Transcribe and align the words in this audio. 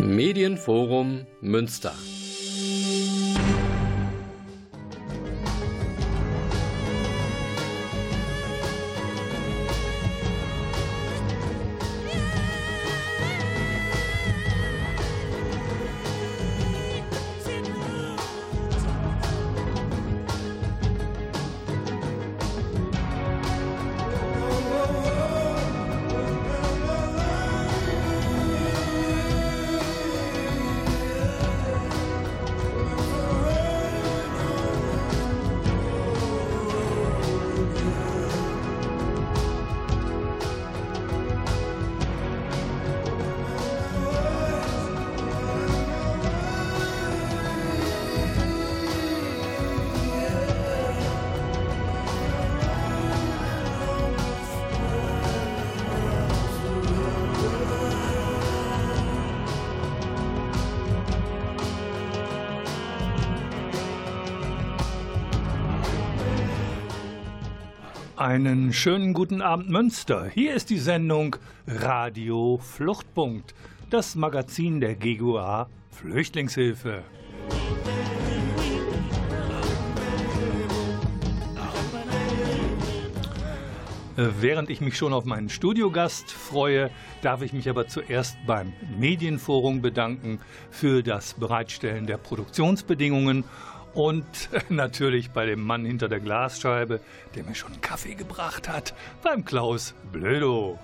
Medienforum 0.00 1.26
Münster. 1.40 1.92
Einen 68.38 68.72
schönen 68.72 69.14
guten 69.14 69.42
Abend 69.42 69.68
Münster. 69.68 70.26
Hier 70.32 70.54
ist 70.54 70.70
die 70.70 70.78
Sendung 70.78 71.34
Radio 71.66 72.60
Fluchtpunkt, 72.62 73.52
das 73.90 74.14
Magazin 74.14 74.80
der 74.80 74.94
GGUA 74.94 75.68
Flüchtlingshilfe. 75.90 77.02
Während 84.14 84.70
ich 84.70 84.80
mich 84.80 84.96
schon 84.96 85.12
auf 85.12 85.24
meinen 85.24 85.48
Studiogast 85.48 86.30
freue, 86.30 86.90
darf 87.22 87.42
ich 87.42 87.52
mich 87.52 87.68
aber 87.68 87.88
zuerst 87.88 88.36
beim 88.46 88.72
Medienforum 88.96 89.82
bedanken 89.82 90.38
für 90.70 91.02
das 91.02 91.34
Bereitstellen 91.34 92.06
der 92.06 92.18
Produktionsbedingungen 92.18 93.42
und 93.98 94.48
natürlich 94.68 95.30
bei 95.30 95.44
dem 95.44 95.60
Mann 95.60 95.84
hinter 95.84 96.08
der 96.08 96.20
Glasscheibe, 96.20 97.00
der 97.34 97.42
mir 97.42 97.56
schon 97.56 97.80
Kaffee 97.80 98.14
gebracht 98.14 98.68
hat, 98.68 98.94
beim 99.22 99.44
Klaus 99.44 99.92
Blödo. 100.12 100.78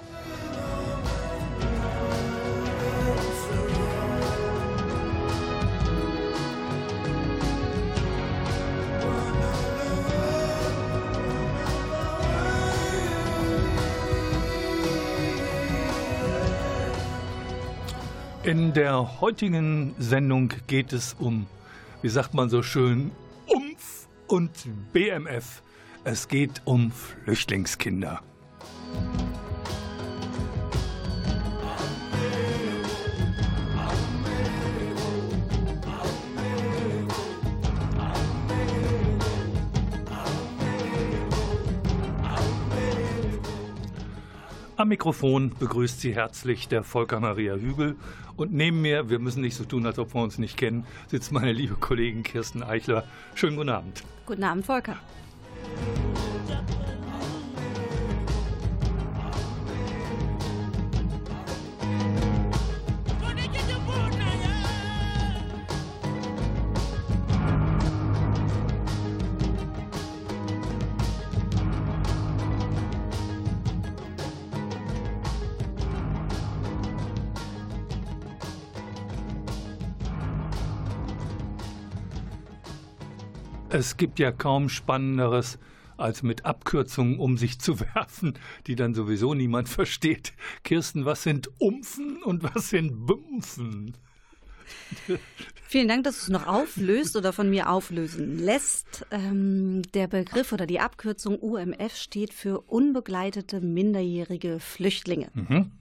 In 18.43 18.73
der 18.75 19.21
heutigen 19.21 19.95
Sendung 19.99 20.53
geht 20.67 20.93
es 20.93 21.15
um 21.19 21.47
wie 22.05 22.11
sagt 22.11 22.35
man 22.35 22.51
so 22.51 22.63
schön, 22.63 23.13
Umf 23.47 24.09
und 24.27 24.51
BMF. 24.93 25.63
Es 26.05 26.29
geht 26.29 26.61
um 26.67 26.93
Flüchtlingskinder. 26.93 28.21
Am 44.85 44.89
Mikrofon 44.89 45.51
begrüßt 45.59 45.99
Sie 46.03 46.15
herzlich 46.15 46.69
der 46.69 46.85
Volker 46.85 47.19
Maria 47.19 47.55
Hügel 47.55 47.97
und 48.37 48.53
neben 48.53 48.83
mir, 48.83 49.09
wir 49.09 49.19
müssen 49.19 49.41
nicht 49.41 49.57
so 49.57 49.65
tun, 49.65 49.87
als 49.87 49.99
ob 49.99 50.13
wir 50.13 50.21
uns 50.21 50.37
nicht 50.37 50.59
kennen, 50.59 50.85
sitzt 51.07 51.33
meine 51.33 51.53
liebe 51.53 51.75
Kollegin 51.77 52.23
Kirsten 52.23 52.63
Eichler. 52.63 53.05
Schönen 53.35 53.57
guten 53.57 53.71
Abend. 53.71 54.05
Guten 54.27 54.45
Abend, 54.45 54.67
Volker. 54.67 54.99
Es 83.75 83.97
gibt 83.97 84.21
ja 84.21 84.31
kaum 84.31 84.69
Spannenderes, 84.69 85.59
als 85.97 86.23
mit 86.23 86.45
Abkürzungen 86.45 87.19
um 87.19 87.37
sich 87.37 87.59
zu 87.59 87.81
werfen, 87.95 88.35
die 88.69 88.77
dann 88.77 88.95
sowieso 88.95 89.35
niemand 89.35 89.69
versteht. 89.69 90.33
Kirsten, 90.63 91.05
was 91.05 91.25
sind 91.25 91.51
Umpfen 91.59 92.23
und 92.23 92.45
was 92.45 92.71
sind 92.71 93.05
Bümpfen? 93.05 93.97
Vielen 95.67 95.89
Dank, 95.89 96.05
dass 96.05 96.19
du 96.19 96.23
es 96.23 96.29
noch 96.29 96.47
auflöst 96.47 97.17
oder 97.17 97.33
von 97.33 97.51
mir 97.51 97.69
auflösen 97.69 98.39
lässt. 98.39 99.07
Ähm, 99.11 99.83
der 99.93 100.07
Begriff 100.07 100.53
oder 100.53 100.67
die 100.67 100.79
Abkürzung 100.79 101.41
UMF 101.41 101.97
steht 101.97 102.33
für 102.33 102.61
unbegleitete 102.61 103.61
minderjährige 103.61 104.61
Flüchtlinge. 104.61 105.31
Mhm. 105.35 105.73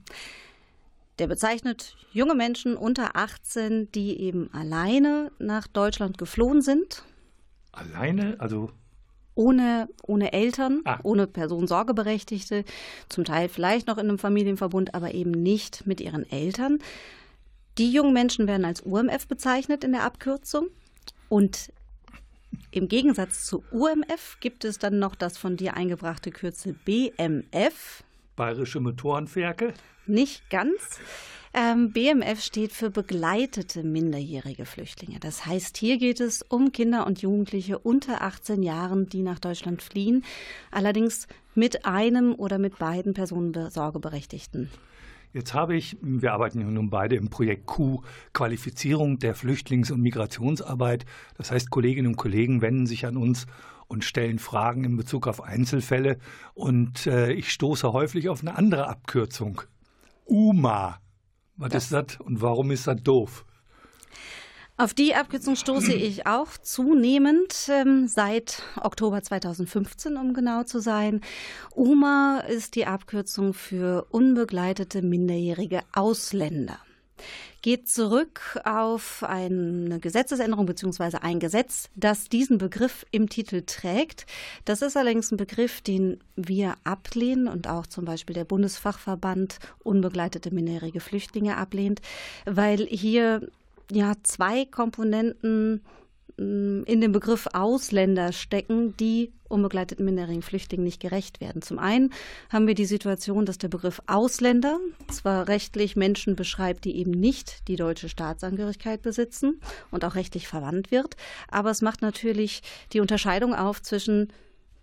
Der 1.20 1.28
bezeichnet 1.28 1.96
junge 2.12 2.34
Menschen 2.34 2.76
unter 2.76 3.14
18, 3.14 3.92
die 3.92 4.18
eben 4.18 4.52
alleine 4.52 5.30
nach 5.38 5.68
Deutschland 5.68 6.18
geflohen 6.18 6.60
sind 6.60 7.04
Alleine? 7.76 8.36
Also 8.38 8.70
ohne, 9.34 9.88
ohne 10.02 10.32
Eltern, 10.32 10.82
ah. 10.84 10.98
ohne 11.02 11.26
Personensorgeberechtigte, 11.26 12.64
zum 13.08 13.24
Teil 13.24 13.48
vielleicht 13.48 13.86
noch 13.86 13.98
in 13.98 14.08
einem 14.08 14.18
Familienverbund, 14.18 14.94
aber 14.94 15.12
eben 15.14 15.30
nicht 15.32 15.86
mit 15.86 16.00
ihren 16.00 16.28
Eltern. 16.30 16.78
Die 17.78 17.90
jungen 17.90 18.12
Menschen 18.12 18.46
werden 18.46 18.64
als 18.64 18.82
UMF 18.82 19.26
bezeichnet 19.26 19.82
in 19.82 19.92
der 19.92 20.04
Abkürzung. 20.04 20.68
Und 21.28 21.72
im 22.70 22.86
Gegensatz 22.86 23.44
zu 23.44 23.64
UMF 23.72 24.38
gibt 24.40 24.64
es 24.64 24.78
dann 24.78 24.98
noch 24.98 25.16
das 25.16 25.36
von 25.36 25.56
dir 25.56 25.74
eingebrachte 25.74 26.30
Kürzel 26.30 26.74
BMF. 26.84 28.04
Bayerische 28.36 28.80
Motorenwerke? 28.80 29.74
Nicht 30.06 30.50
ganz. 30.50 31.00
Ähm, 31.56 31.92
BMF 31.92 32.42
steht 32.42 32.72
für 32.72 32.90
begleitete 32.90 33.84
minderjährige 33.84 34.66
Flüchtlinge. 34.66 35.20
Das 35.20 35.46
heißt, 35.46 35.76
hier 35.76 35.98
geht 35.98 36.18
es 36.18 36.42
um 36.42 36.72
Kinder 36.72 37.06
und 37.06 37.22
Jugendliche 37.22 37.78
unter 37.78 38.22
18 38.22 38.64
Jahren, 38.64 39.08
die 39.08 39.22
nach 39.22 39.38
Deutschland 39.38 39.80
fliehen, 39.80 40.24
allerdings 40.72 41.28
mit 41.54 41.86
einem 41.86 42.34
oder 42.34 42.58
mit 42.58 42.78
beiden 42.78 43.14
Personensorgeberechtigten. 43.14 44.68
Jetzt 45.32 45.54
habe 45.54 45.76
ich, 45.76 45.96
wir 46.00 46.32
arbeiten 46.32 46.60
ja 46.60 46.66
nun 46.66 46.90
beide 46.90 47.14
im 47.16 47.30
Projekt 47.30 47.66
Q, 47.66 48.02
Qualifizierung 48.32 49.18
der 49.18 49.34
Flüchtlings- 49.34 49.92
und 49.92 50.00
Migrationsarbeit. 50.00 51.06
Das 51.36 51.50
heißt, 51.50 51.70
Kolleginnen 51.70 52.08
und 52.08 52.16
Kollegen 52.16 52.62
wenden 52.62 52.86
sich 52.86 53.06
an 53.06 53.16
uns 53.16 53.46
und 53.94 54.04
stellen 54.04 54.38
Fragen 54.38 54.84
in 54.84 54.96
Bezug 54.96 55.26
auf 55.26 55.40
Einzelfälle. 55.40 56.18
Und 56.52 57.06
äh, 57.06 57.32
ich 57.32 57.50
stoße 57.50 57.92
häufig 57.92 58.28
auf 58.28 58.42
eine 58.42 58.56
andere 58.56 58.88
Abkürzung. 58.88 59.62
UMA. 60.26 60.98
Was 61.56 61.72
das. 61.72 61.84
ist 61.84 61.92
das 61.92 62.20
und 62.20 62.42
warum 62.42 62.72
ist 62.72 62.86
das 62.86 63.00
doof? 63.02 63.46
Auf 64.76 64.92
die 64.92 65.14
Abkürzung 65.14 65.54
stoße 65.54 65.92
ich 66.08 66.26
auch 66.26 66.48
zunehmend 66.60 67.68
ähm, 67.68 68.08
seit 68.08 68.62
Oktober 68.80 69.22
2015, 69.22 70.16
um 70.16 70.34
genau 70.34 70.64
zu 70.64 70.80
sein. 70.80 71.20
UMA 71.76 72.40
ist 72.48 72.74
die 72.74 72.86
Abkürzung 72.86 73.54
für 73.54 74.06
unbegleitete 74.10 75.02
minderjährige 75.02 75.82
Ausländer. 75.92 76.78
Geht 77.62 77.88
zurück 77.88 78.60
auf 78.64 79.22
eine 79.22 79.98
Gesetzesänderung 79.98 80.66
bzw. 80.66 81.18
ein 81.22 81.40
Gesetz, 81.40 81.88
das 81.96 82.28
diesen 82.28 82.58
Begriff 82.58 83.06
im 83.10 83.28
Titel 83.28 83.62
trägt. 83.64 84.26
Das 84.64 84.82
ist 84.82 84.96
allerdings 84.96 85.30
ein 85.32 85.38
Begriff, 85.38 85.80
den 85.80 86.20
wir 86.36 86.74
ablehnen 86.84 87.48
und 87.48 87.68
auch 87.68 87.86
zum 87.86 88.04
Beispiel 88.04 88.34
der 88.34 88.44
Bundesfachverband 88.44 89.58
unbegleitete 89.82 90.52
minderjährige 90.52 91.00
Flüchtlinge 91.00 91.56
ablehnt, 91.56 92.02
weil 92.44 92.86
hier 92.86 93.48
ja 93.90 94.14
zwei 94.22 94.64
Komponenten 94.64 95.80
in 96.36 97.00
dem 97.00 97.12
Begriff 97.12 97.46
Ausländer 97.52 98.32
stecken, 98.32 98.96
die 98.96 99.32
unbegleiteten 99.48 100.04
minderjährigen 100.04 100.42
Flüchtlingen 100.42 100.84
nicht 100.84 101.00
gerecht 101.00 101.40
werden. 101.40 101.62
Zum 101.62 101.78
einen 101.78 102.12
haben 102.50 102.66
wir 102.66 102.74
die 102.74 102.86
Situation, 102.86 103.46
dass 103.46 103.58
der 103.58 103.68
Begriff 103.68 104.02
Ausländer 104.06 104.80
zwar 105.08 105.46
rechtlich 105.46 105.94
Menschen 105.94 106.34
beschreibt, 106.34 106.84
die 106.84 106.96
eben 106.96 107.12
nicht 107.12 107.68
die 107.68 107.76
deutsche 107.76 108.08
Staatsangehörigkeit 108.08 109.02
besitzen 109.02 109.60
und 109.92 110.04
auch 110.04 110.16
rechtlich 110.16 110.48
verwandt 110.48 110.90
wird, 110.90 111.16
aber 111.48 111.70
es 111.70 111.82
macht 111.82 112.02
natürlich 112.02 112.62
die 112.92 113.00
Unterscheidung 113.00 113.54
auf 113.54 113.80
zwischen 113.80 114.32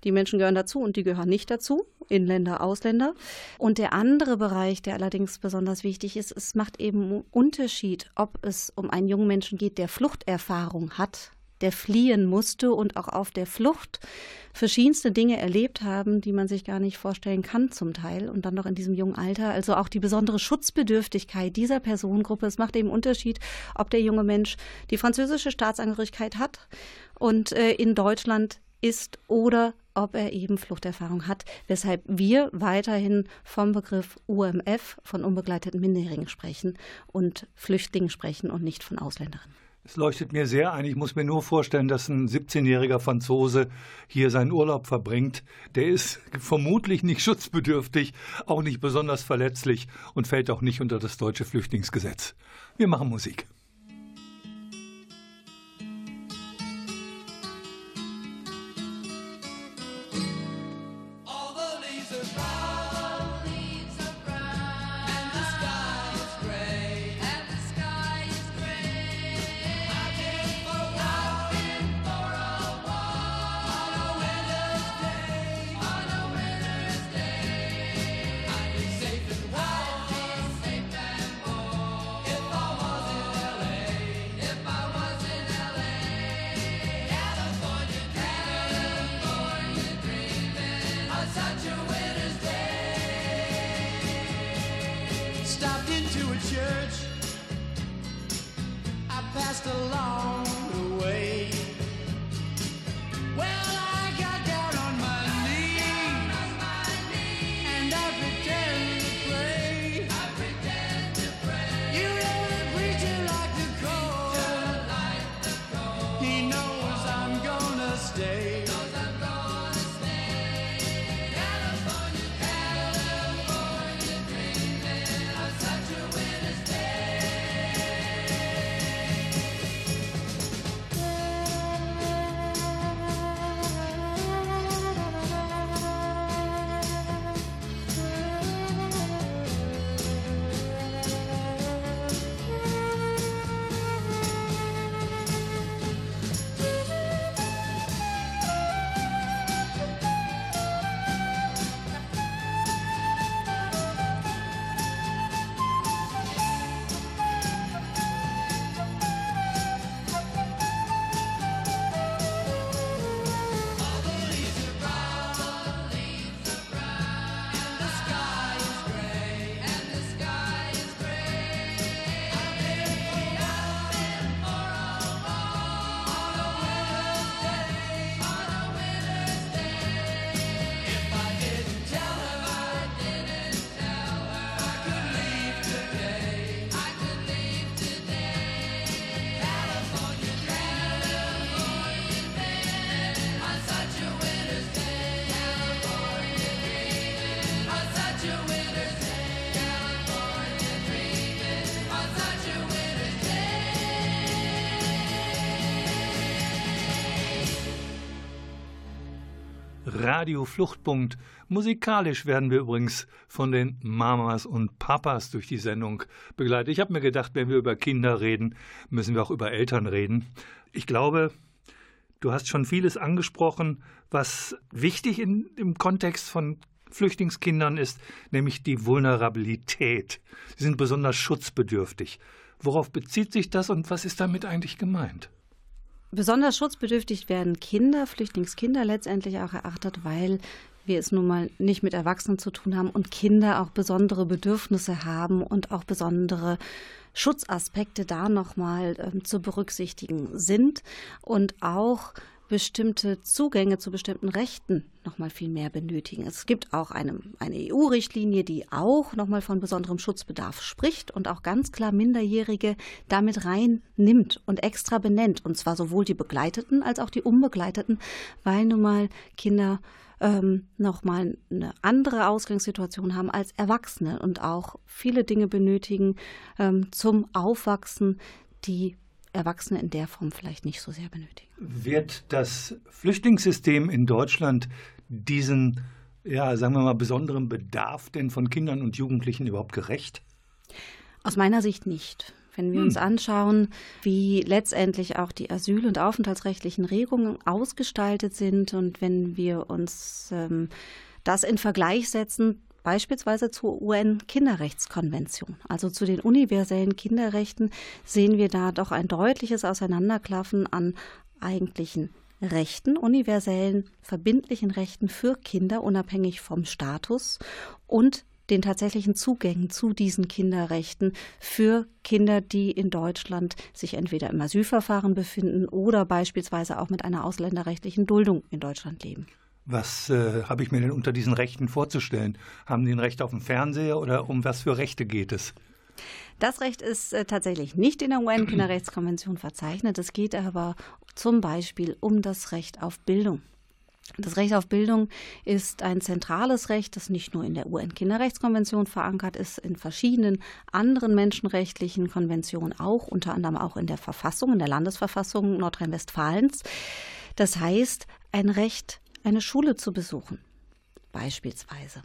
die 0.04 0.12
Menschen 0.12 0.40
gehören 0.40 0.56
dazu 0.56 0.80
und 0.80 0.96
die 0.96 1.04
gehören 1.04 1.30
nicht 1.30 1.52
dazu, 1.52 1.86
Inländer, 2.08 2.62
Ausländer. 2.62 3.14
Und 3.60 3.78
der 3.78 3.94
andere 3.94 4.36
Bereich, 4.36 4.82
der 4.82 4.96
allerdings 4.96 5.38
besonders 5.38 5.84
wichtig 5.84 6.18
ist, 6.18 6.32
es 6.32 6.56
macht 6.56 6.80
eben 6.80 7.24
Unterschied, 7.30 8.10
ob 8.16 8.40
es 8.42 8.72
um 8.76 8.90
einen 8.90 9.08
jungen 9.08 9.28
Menschen 9.28 9.60
geht, 9.60 9.78
der 9.78 9.88
Fluchterfahrung 9.88 10.98
hat, 10.98 11.32
der 11.62 11.72
fliehen 11.72 12.26
musste 12.26 12.74
und 12.74 12.98
auch 12.98 13.08
auf 13.08 13.32
der 13.32 13.46
Flucht 13.46 14.00
verschiedenste 14.54 15.12
Dinge 15.12 15.40
erlebt 15.40 15.82
haben, 15.82 16.22
die 16.22 16.34
man 16.34 16.48
sich 16.48 16.64
gar 16.64 16.80
nicht 16.80 16.98
vorstellen 16.98 17.42
kann 17.42 17.72
zum 17.72 17.94
Teil 17.94 18.30
und 18.30 18.46
dann 18.46 18.54
noch 18.54 18.66
in 18.66 18.76
diesem 18.76 18.94
jungen 18.94 19.16
Alter. 19.16 19.50
Also 19.50 19.76
auch 19.76 19.88
die 19.88 20.00
besondere 20.00 20.40
Schutzbedürftigkeit 20.40 21.56
dieser 21.56 21.80
Personengruppe. 21.80 22.46
Es 22.46 22.58
macht 22.58 22.76
eben 22.76 22.90
Unterschied, 22.90 23.40
ob 23.76 23.90
der 23.90 24.02
junge 24.02 24.24
Mensch 24.24 24.58
die 24.90 24.98
französische 24.98 25.52
Staatsangehörigkeit 25.52 26.38
hat 26.38 26.68
und 27.18 27.52
äh, 27.54 27.72
in 27.72 27.96
Deutschland 27.96 28.60
ist 28.82 29.20
oder 29.28 29.74
ob 29.94 30.16
er 30.16 30.34
eben 30.34 30.58
Fluchterfahrung 30.58 31.28
hat, 31.28 31.46
weshalb 31.68 32.02
wir 32.08 32.50
weiterhin 32.54 33.26
vom 33.44 33.74
Begriff 33.74 34.18
UMF 34.26 34.98
von 35.04 35.24
unbegleiteten 35.24 35.80
Minderjährigen 35.80 36.28
sprechen 36.28 36.78
und 37.08 37.48
Flüchtlingen 37.56 38.10
sprechen 38.10 38.50
und 38.50 38.64
nicht 38.64 38.84
von 38.84 38.98
Ausländerinnen. 39.00 39.56
Es 39.84 39.96
leuchtet 39.96 40.32
mir 40.32 40.46
sehr 40.46 40.74
ein. 40.74 40.86
Ich 40.86 40.96
muss 40.96 41.16
mir 41.16 41.24
nur 41.24 41.42
vorstellen, 41.42 41.88
dass 41.88 42.08
ein 42.08 42.28
17-jähriger 42.28 43.00
Franzose 43.00 43.70
hier 44.08 44.30
seinen 44.30 44.52
Urlaub 44.52 44.86
verbringt. 44.86 45.44
Der 45.74 45.88
ist 45.88 46.20
vermutlich 46.40 47.02
nicht 47.02 47.22
schutzbedürftig, 47.24 48.14
auch 48.46 48.62
nicht 48.62 48.80
besonders 48.80 49.24
verletzlich 49.24 49.88
und 50.14 50.28
fällt 50.28 50.52
auch 50.52 50.62
nicht 50.62 50.82
unter 50.82 51.00
das 51.00 51.18
deutsche 51.18 51.46
Flüchtlingsgesetz. 51.46 52.36
Wir 52.78 52.88
machen 52.88 53.10
Musik. 53.10 53.48
Radio 210.12 210.44
Fluchtpunkt. 210.44 211.18
Musikalisch 211.48 212.26
werden 212.26 212.52
wir 212.52 212.60
übrigens 212.60 213.08
von 213.30 213.54
den 213.54 213.80
Mamas 213.82 214.46
und 214.46 214.78
Papas 214.78 215.32
durch 215.32 215.48
die 215.48 215.58
Sendung 215.58 216.04
begleitet. 216.36 216.68
Ich 216.68 216.82
habe 216.82 216.92
mir 216.92 217.00
gedacht, 217.00 217.32
wenn 217.34 217.48
wir 217.48 217.56
über 217.56 217.78
Kinder 217.78 218.20
reden, 218.20 218.56
müssen 218.90 219.16
wir 219.16 219.24
auch 219.24 219.32
über 219.32 219.54
Eltern 219.54 219.88
reden. 219.88 220.26
Ich 220.74 220.86
glaube, 220.86 221.32
du 222.20 222.34
hast 222.34 222.50
schon 222.50 222.66
vieles 222.66 222.98
angesprochen, 222.98 223.84
was 224.10 224.58
wichtig 224.70 225.18
in, 225.18 225.50
im 225.56 225.76
Kontext 225.76 226.30
von 226.30 226.58
Flüchtlingskindern 226.90 227.78
ist, 227.78 227.98
nämlich 228.32 228.64
die 228.64 228.86
Vulnerabilität. 228.86 230.20
Sie 230.58 230.66
sind 230.66 230.76
besonders 230.76 231.16
schutzbedürftig. 231.16 232.20
Worauf 232.60 232.92
bezieht 232.92 233.32
sich 233.32 233.50
das 233.50 233.70
und 233.70 233.90
was 233.90 234.04
ist 234.04 234.20
damit 234.20 234.44
eigentlich 234.44 234.78
gemeint? 234.78 235.30
Besonders 236.12 236.58
schutzbedürftig 236.58 237.30
werden 237.30 237.60
Kinder, 237.60 238.06
Flüchtlingskinder 238.06 238.84
letztendlich 238.84 239.40
auch 239.40 239.54
erachtet, 239.54 240.04
weil 240.04 240.40
wir 240.86 241.00
es 241.00 241.12
nun 241.12 241.26
mal 241.26 241.50
nicht 241.58 241.84
mit 241.84 241.94
Erwachsenen 241.94 242.38
zu 242.38 242.52
tun 242.52 242.76
haben 242.76 242.90
und 242.90 243.12
Kinder 243.12 243.62
auch 243.62 243.70
besondere 243.70 244.26
Bedürfnisse 244.26 245.06
haben 245.06 245.42
und 245.42 245.72
auch 245.72 245.84
besondere 245.84 246.58
Schutzaspekte 247.14 248.06
da 248.06 248.30
nochmal 248.30 248.96
ähm, 249.00 249.24
zu 249.24 249.42
berücksichtigen 249.42 250.38
sind. 250.38 250.84
Und 251.22 251.56
auch 251.62 252.14
bestimmte 252.52 253.22
Zugänge 253.22 253.78
zu 253.78 253.92
bestimmten 253.92 254.28
Rechten 254.28 254.84
noch 255.06 255.18
mal 255.18 255.30
viel 255.30 255.48
mehr 255.48 255.70
benötigen. 255.70 256.28
Es 256.28 256.46
gibt 256.46 256.74
auch 256.74 256.92
eine, 256.92 257.22
eine 257.40 257.56
EU-Richtlinie, 257.56 258.44
die 258.44 258.70
auch 258.74 259.16
noch 259.16 259.28
mal 259.28 259.42
von 259.42 259.62
besonderem 259.62 260.00
Schutzbedarf 260.00 260.62
spricht 260.62 261.12
und 261.12 261.30
auch 261.30 261.44
ganz 261.44 261.72
klar 261.72 261.94
Minderjährige 261.94 262.76
damit 263.08 263.46
reinnimmt 263.46 264.42
und 264.46 264.64
extra 264.64 264.98
benennt. 264.98 265.46
Und 265.46 265.56
zwar 265.56 265.78
sowohl 265.78 266.04
die 266.04 266.14
Begleiteten 266.14 266.84
als 266.84 267.00
auch 267.00 267.10
die 267.10 267.22
Unbegleiteten, 267.22 268.00
weil 268.44 268.66
nun 268.66 268.82
mal 268.82 269.08
Kinder 269.38 269.80
ähm, 270.20 270.68
nochmal 270.78 271.38
eine 271.50 271.74
andere 271.82 272.28
Ausgangssituation 272.28 273.16
haben 273.16 273.32
als 273.32 273.54
Erwachsene 273.56 274.20
und 274.20 274.42
auch 274.44 274.76
viele 274.86 275.24
Dinge 275.24 275.48
benötigen 275.48 276.18
ähm, 276.60 276.92
zum 276.92 277.30
Aufwachsen, 277.32 278.20
die 278.66 278.98
Erwachsene 279.34 279.80
in 279.80 279.90
der 279.90 280.08
Form 280.08 280.32
vielleicht 280.32 280.66
nicht 280.66 280.82
so 280.82 280.92
sehr 280.92 281.10
benötigen. 281.10 281.50
Wird 281.58 282.26
das 282.30 282.76
Flüchtlingssystem 282.90 283.90
in 283.90 284.06
Deutschland 284.06 284.68
diesen, 285.08 285.82
ja, 286.24 286.56
sagen 286.58 286.74
wir 286.74 286.82
mal, 286.82 286.96
besonderen 286.96 287.50
Bedarf 287.50 288.10
denn 288.10 288.30
von 288.30 288.50
Kindern 288.50 288.82
und 288.82 288.98
Jugendlichen 288.98 289.48
überhaupt 289.48 289.74
gerecht? 289.74 290.22
Aus 291.24 291.38
meiner 291.38 291.62
Sicht 291.62 291.86
nicht. 291.86 292.34
Wenn 292.56 292.74
wir 292.74 292.80
hm. 292.80 292.88
uns 292.88 292.98
anschauen, 292.98 293.70
wie 294.02 294.42
letztendlich 294.42 295.18
auch 295.18 295.32
die 295.32 295.50
asyl- 295.50 295.86
und 295.86 296.00
aufenthaltsrechtlichen 296.00 296.84
Regungen 296.86 297.38
ausgestaltet 297.46 298.36
sind 298.36 298.74
und 298.74 299.02
wenn 299.02 299.38
wir 299.38 299.70
uns 299.70 300.30
ähm, 300.34 300.68
das 301.24 301.44
in 301.44 301.58
Vergleich 301.58 302.10
setzen 302.10 302.62
beispielsweise 302.84 303.52
zur 303.52 303.82
UN-Kinderrechtskonvention, 303.82 305.58
also 305.68 305.90
zu 305.90 306.06
den 306.06 306.20
universellen 306.20 306.96
Kinderrechten, 306.96 307.72
sehen 308.06 308.38
wir 308.38 308.50
da 308.50 308.72
doch 308.72 308.92
ein 308.92 309.08
deutliches 309.08 309.66
Auseinanderklaffen 309.66 310.72
an 310.72 310.96
eigentlichen 311.40 312.10
Rechten, 312.42 312.98
universellen, 312.98 313.90
verbindlichen 314.02 314.72
Rechten 314.72 315.10
für 315.10 315.36
Kinder, 315.36 315.84
unabhängig 315.84 316.42
vom 316.42 316.66
Status 316.66 317.38
und 317.88 318.26
den 318.50 318.62
tatsächlichen 318.62 319.16
Zugängen 319.16 319.70
zu 319.70 319.94
diesen 319.94 320.28
Kinderrechten 320.28 321.14
für 321.40 321.88
Kinder, 322.04 322.42
die 322.42 322.72
in 322.72 322.90
Deutschland 322.90 323.56
sich 323.74 323.94
entweder 323.94 324.30
im 324.30 324.42
Asylverfahren 324.42 325.14
befinden 325.14 325.68
oder 325.68 326.06
beispielsweise 326.06 326.80
auch 326.80 326.90
mit 326.90 327.06
einer 327.06 327.24
ausländerrechtlichen 327.24 328.06
Duldung 328.06 328.44
in 328.50 328.60
Deutschland 328.60 329.04
leben. 329.04 329.28
Was 329.66 330.10
äh, 330.10 330.44
habe 330.44 330.64
ich 330.64 330.72
mir 330.72 330.82
denn 330.82 330.92
unter 330.92 331.12
diesen 331.12 331.34
Rechten 331.34 331.68
vorzustellen? 331.68 332.38
Haben 332.66 332.86
die 332.86 332.92
ein 332.92 333.00
Recht 333.00 333.22
auf 333.22 333.32
den 333.32 333.42
Fernseher 333.42 334.00
oder 334.00 334.30
um 334.30 334.44
was 334.44 334.62
für 334.62 334.78
Rechte 334.78 335.06
geht 335.06 335.32
es? 335.32 335.54
Das 336.40 336.62
Recht 336.62 336.82
ist 336.82 337.14
äh, 337.14 337.26
tatsächlich 337.26 337.76
nicht 337.76 338.02
in 338.02 338.10
der 338.10 338.22
UN-Kinderrechtskonvention 338.22 339.38
verzeichnet. 339.38 340.00
Es 340.00 340.14
geht 340.14 340.34
aber 340.34 340.76
zum 341.14 341.42
Beispiel 341.42 341.98
um 342.00 342.22
das 342.24 342.52
Recht 342.52 342.82
auf 342.82 343.00
Bildung. 343.00 343.42
Das 344.18 344.36
Recht 344.36 344.54
auf 344.54 344.68
Bildung 344.68 345.08
ist 345.46 345.84
ein 345.84 346.02
zentrales 346.02 346.70
Recht, 346.70 346.96
das 346.96 347.10
nicht 347.10 347.34
nur 347.34 347.44
in 347.44 347.54
der 347.54 347.68
UN-Kinderrechtskonvention 347.68 348.88
verankert 348.88 349.36
ist, 349.36 349.58
in 349.58 349.76
verschiedenen 349.76 350.40
anderen 350.72 351.16
menschenrechtlichen 351.16 352.10
Konventionen 352.10 352.78
auch, 352.78 353.08
unter 353.08 353.34
anderem 353.34 353.58
auch 353.58 353.78
in 353.78 353.88
der 353.88 353.98
Verfassung, 353.98 354.54
in 354.54 354.60
der 354.60 354.68
Landesverfassung 354.68 355.58
Nordrhein-Westfalens. 355.58 356.64
Das 357.36 357.60
heißt, 357.60 358.08
ein 358.32 358.50
Recht 358.50 359.01
eine 359.24 359.42
Schule 359.42 359.76
zu 359.76 359.94
besuchen, 359.94 360.40
beispielsweise. 361.12 362.04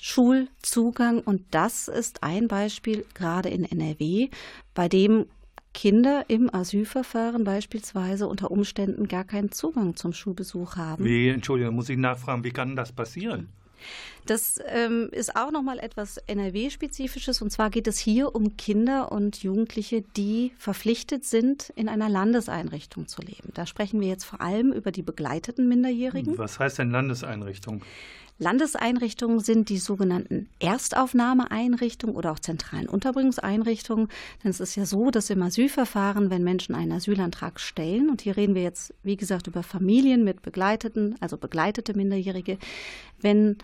Schulzugang 0.00 1.20
und 1.20 1.42
das 1.52 1.88
ist 1.88 2.22
ein 2.22 2.48
Beispiel 2.48 3.04
gerade 3.14 3.48
in 3.48 3.64
NRW, 3.64 4.28
bei 4.74 4.88
dem 4.88 5.26
Kinder 5.74 6.24
im 6.28 6.52
Asylverfahren 6.54 7.44
beispielsweise 7.44 8.26
unter 8.26 8.50
Umständen 8.50 9.08
gar 9.08 9.24
keinen 9.24 9.52
Zugang 9.52 9.96
zum 9.96 10.12
Schulbesuch 10.12 10.76
haben. 10.76 11.04
Wie, 11.04 11.28
Entschuldigung, 11.28 11.74
muss 11.74 11.88
ich 11.88 11.96
nachfragen, 11.96 12.44
wie 12.44 12.50
kann 12.50 12.76
das 12.76 12.92
passieren? 12.92 13.48
Das 14.26 14.60
ähm, 14.66 15.08
ist 15.12 15.36
auch 15.36 15.50
nochmal 15.50 15.78
etwas 15.78 16.18
NRW-spezifisches. 16.18 17.42
Und 17.42 17.50
zwar 17.50 17.70
geht 17.70 17.86
es 17.86 17.98
hier 17.98 18.34
um 18.34 18.56
Kinder 18.56 19.10
und 19.10 19.42
Jugendliche, 19.42 20.02
die 20.02 20.52
verpflichtet 20.58 21.24
sind, 21.24 21.70
in 21.74 21.88
einer 21.88 22.08
Landeseinrichtung 22.08 23.08
zu 23.08 23.20
leben. 23.22 23.50
Da 23.54 23.66
sprechen 23.66 24.00
wir 24.00 24.08
jetzt 24.08 24.24
vor 24.24 24.40
allem 24.40 24.72
über 24.72 24.92
die 24.92 25.02
begleiteten 25.02 25.68
Minderjährigen. 25.68 26.38
Was 26.38 26.58
heißt 26.58 26.78
denn 26.78 26.90
Landeseinrichtung? 26.90 27.82
Landeseinrichtungen 28.38 29.40
sind 29.40 29.68
die 29.68 29.78
sogenannten 29.78 30.48
Erstaufnahmeeinrichtungen 30.58 32.16
oder 32.16 32.32
auch 32.32 32.40
zentralen 32.40 32.88
Unterbringungseinrichtungen. 32.88 34.08
Denn 34.42 34.50
es 34.50 34.60
ist 34.60 34.74
ja 34.74 34.84
so, 34.84 35.10
dass 35.10 35.30
im 35.30 35.42
Asylverfahren, 35.42 36.30
wenn 36.30 36.42
Menschen 36.42 36.74
einen 36.74 36.92
Asylantrag 36.92 37.60
stellen, 37.60 38.10
und 38.10 38.22
hier 38.22 38.36
reden 38.36 38.54
wir 38.54 38.62
jetzt, 38.62 38.94
wie 39.02 39.16
gesagt, 39.16 39.46
über 39.46 39.62
Familien 39.62 40.24
mit 40.24 40.42
Begleiteten, 40.42 41.14
also 41.20 41.36
begleitete 41.36 41.94
Minderjährige, 41.94 42.58
wenn 43.20 43.58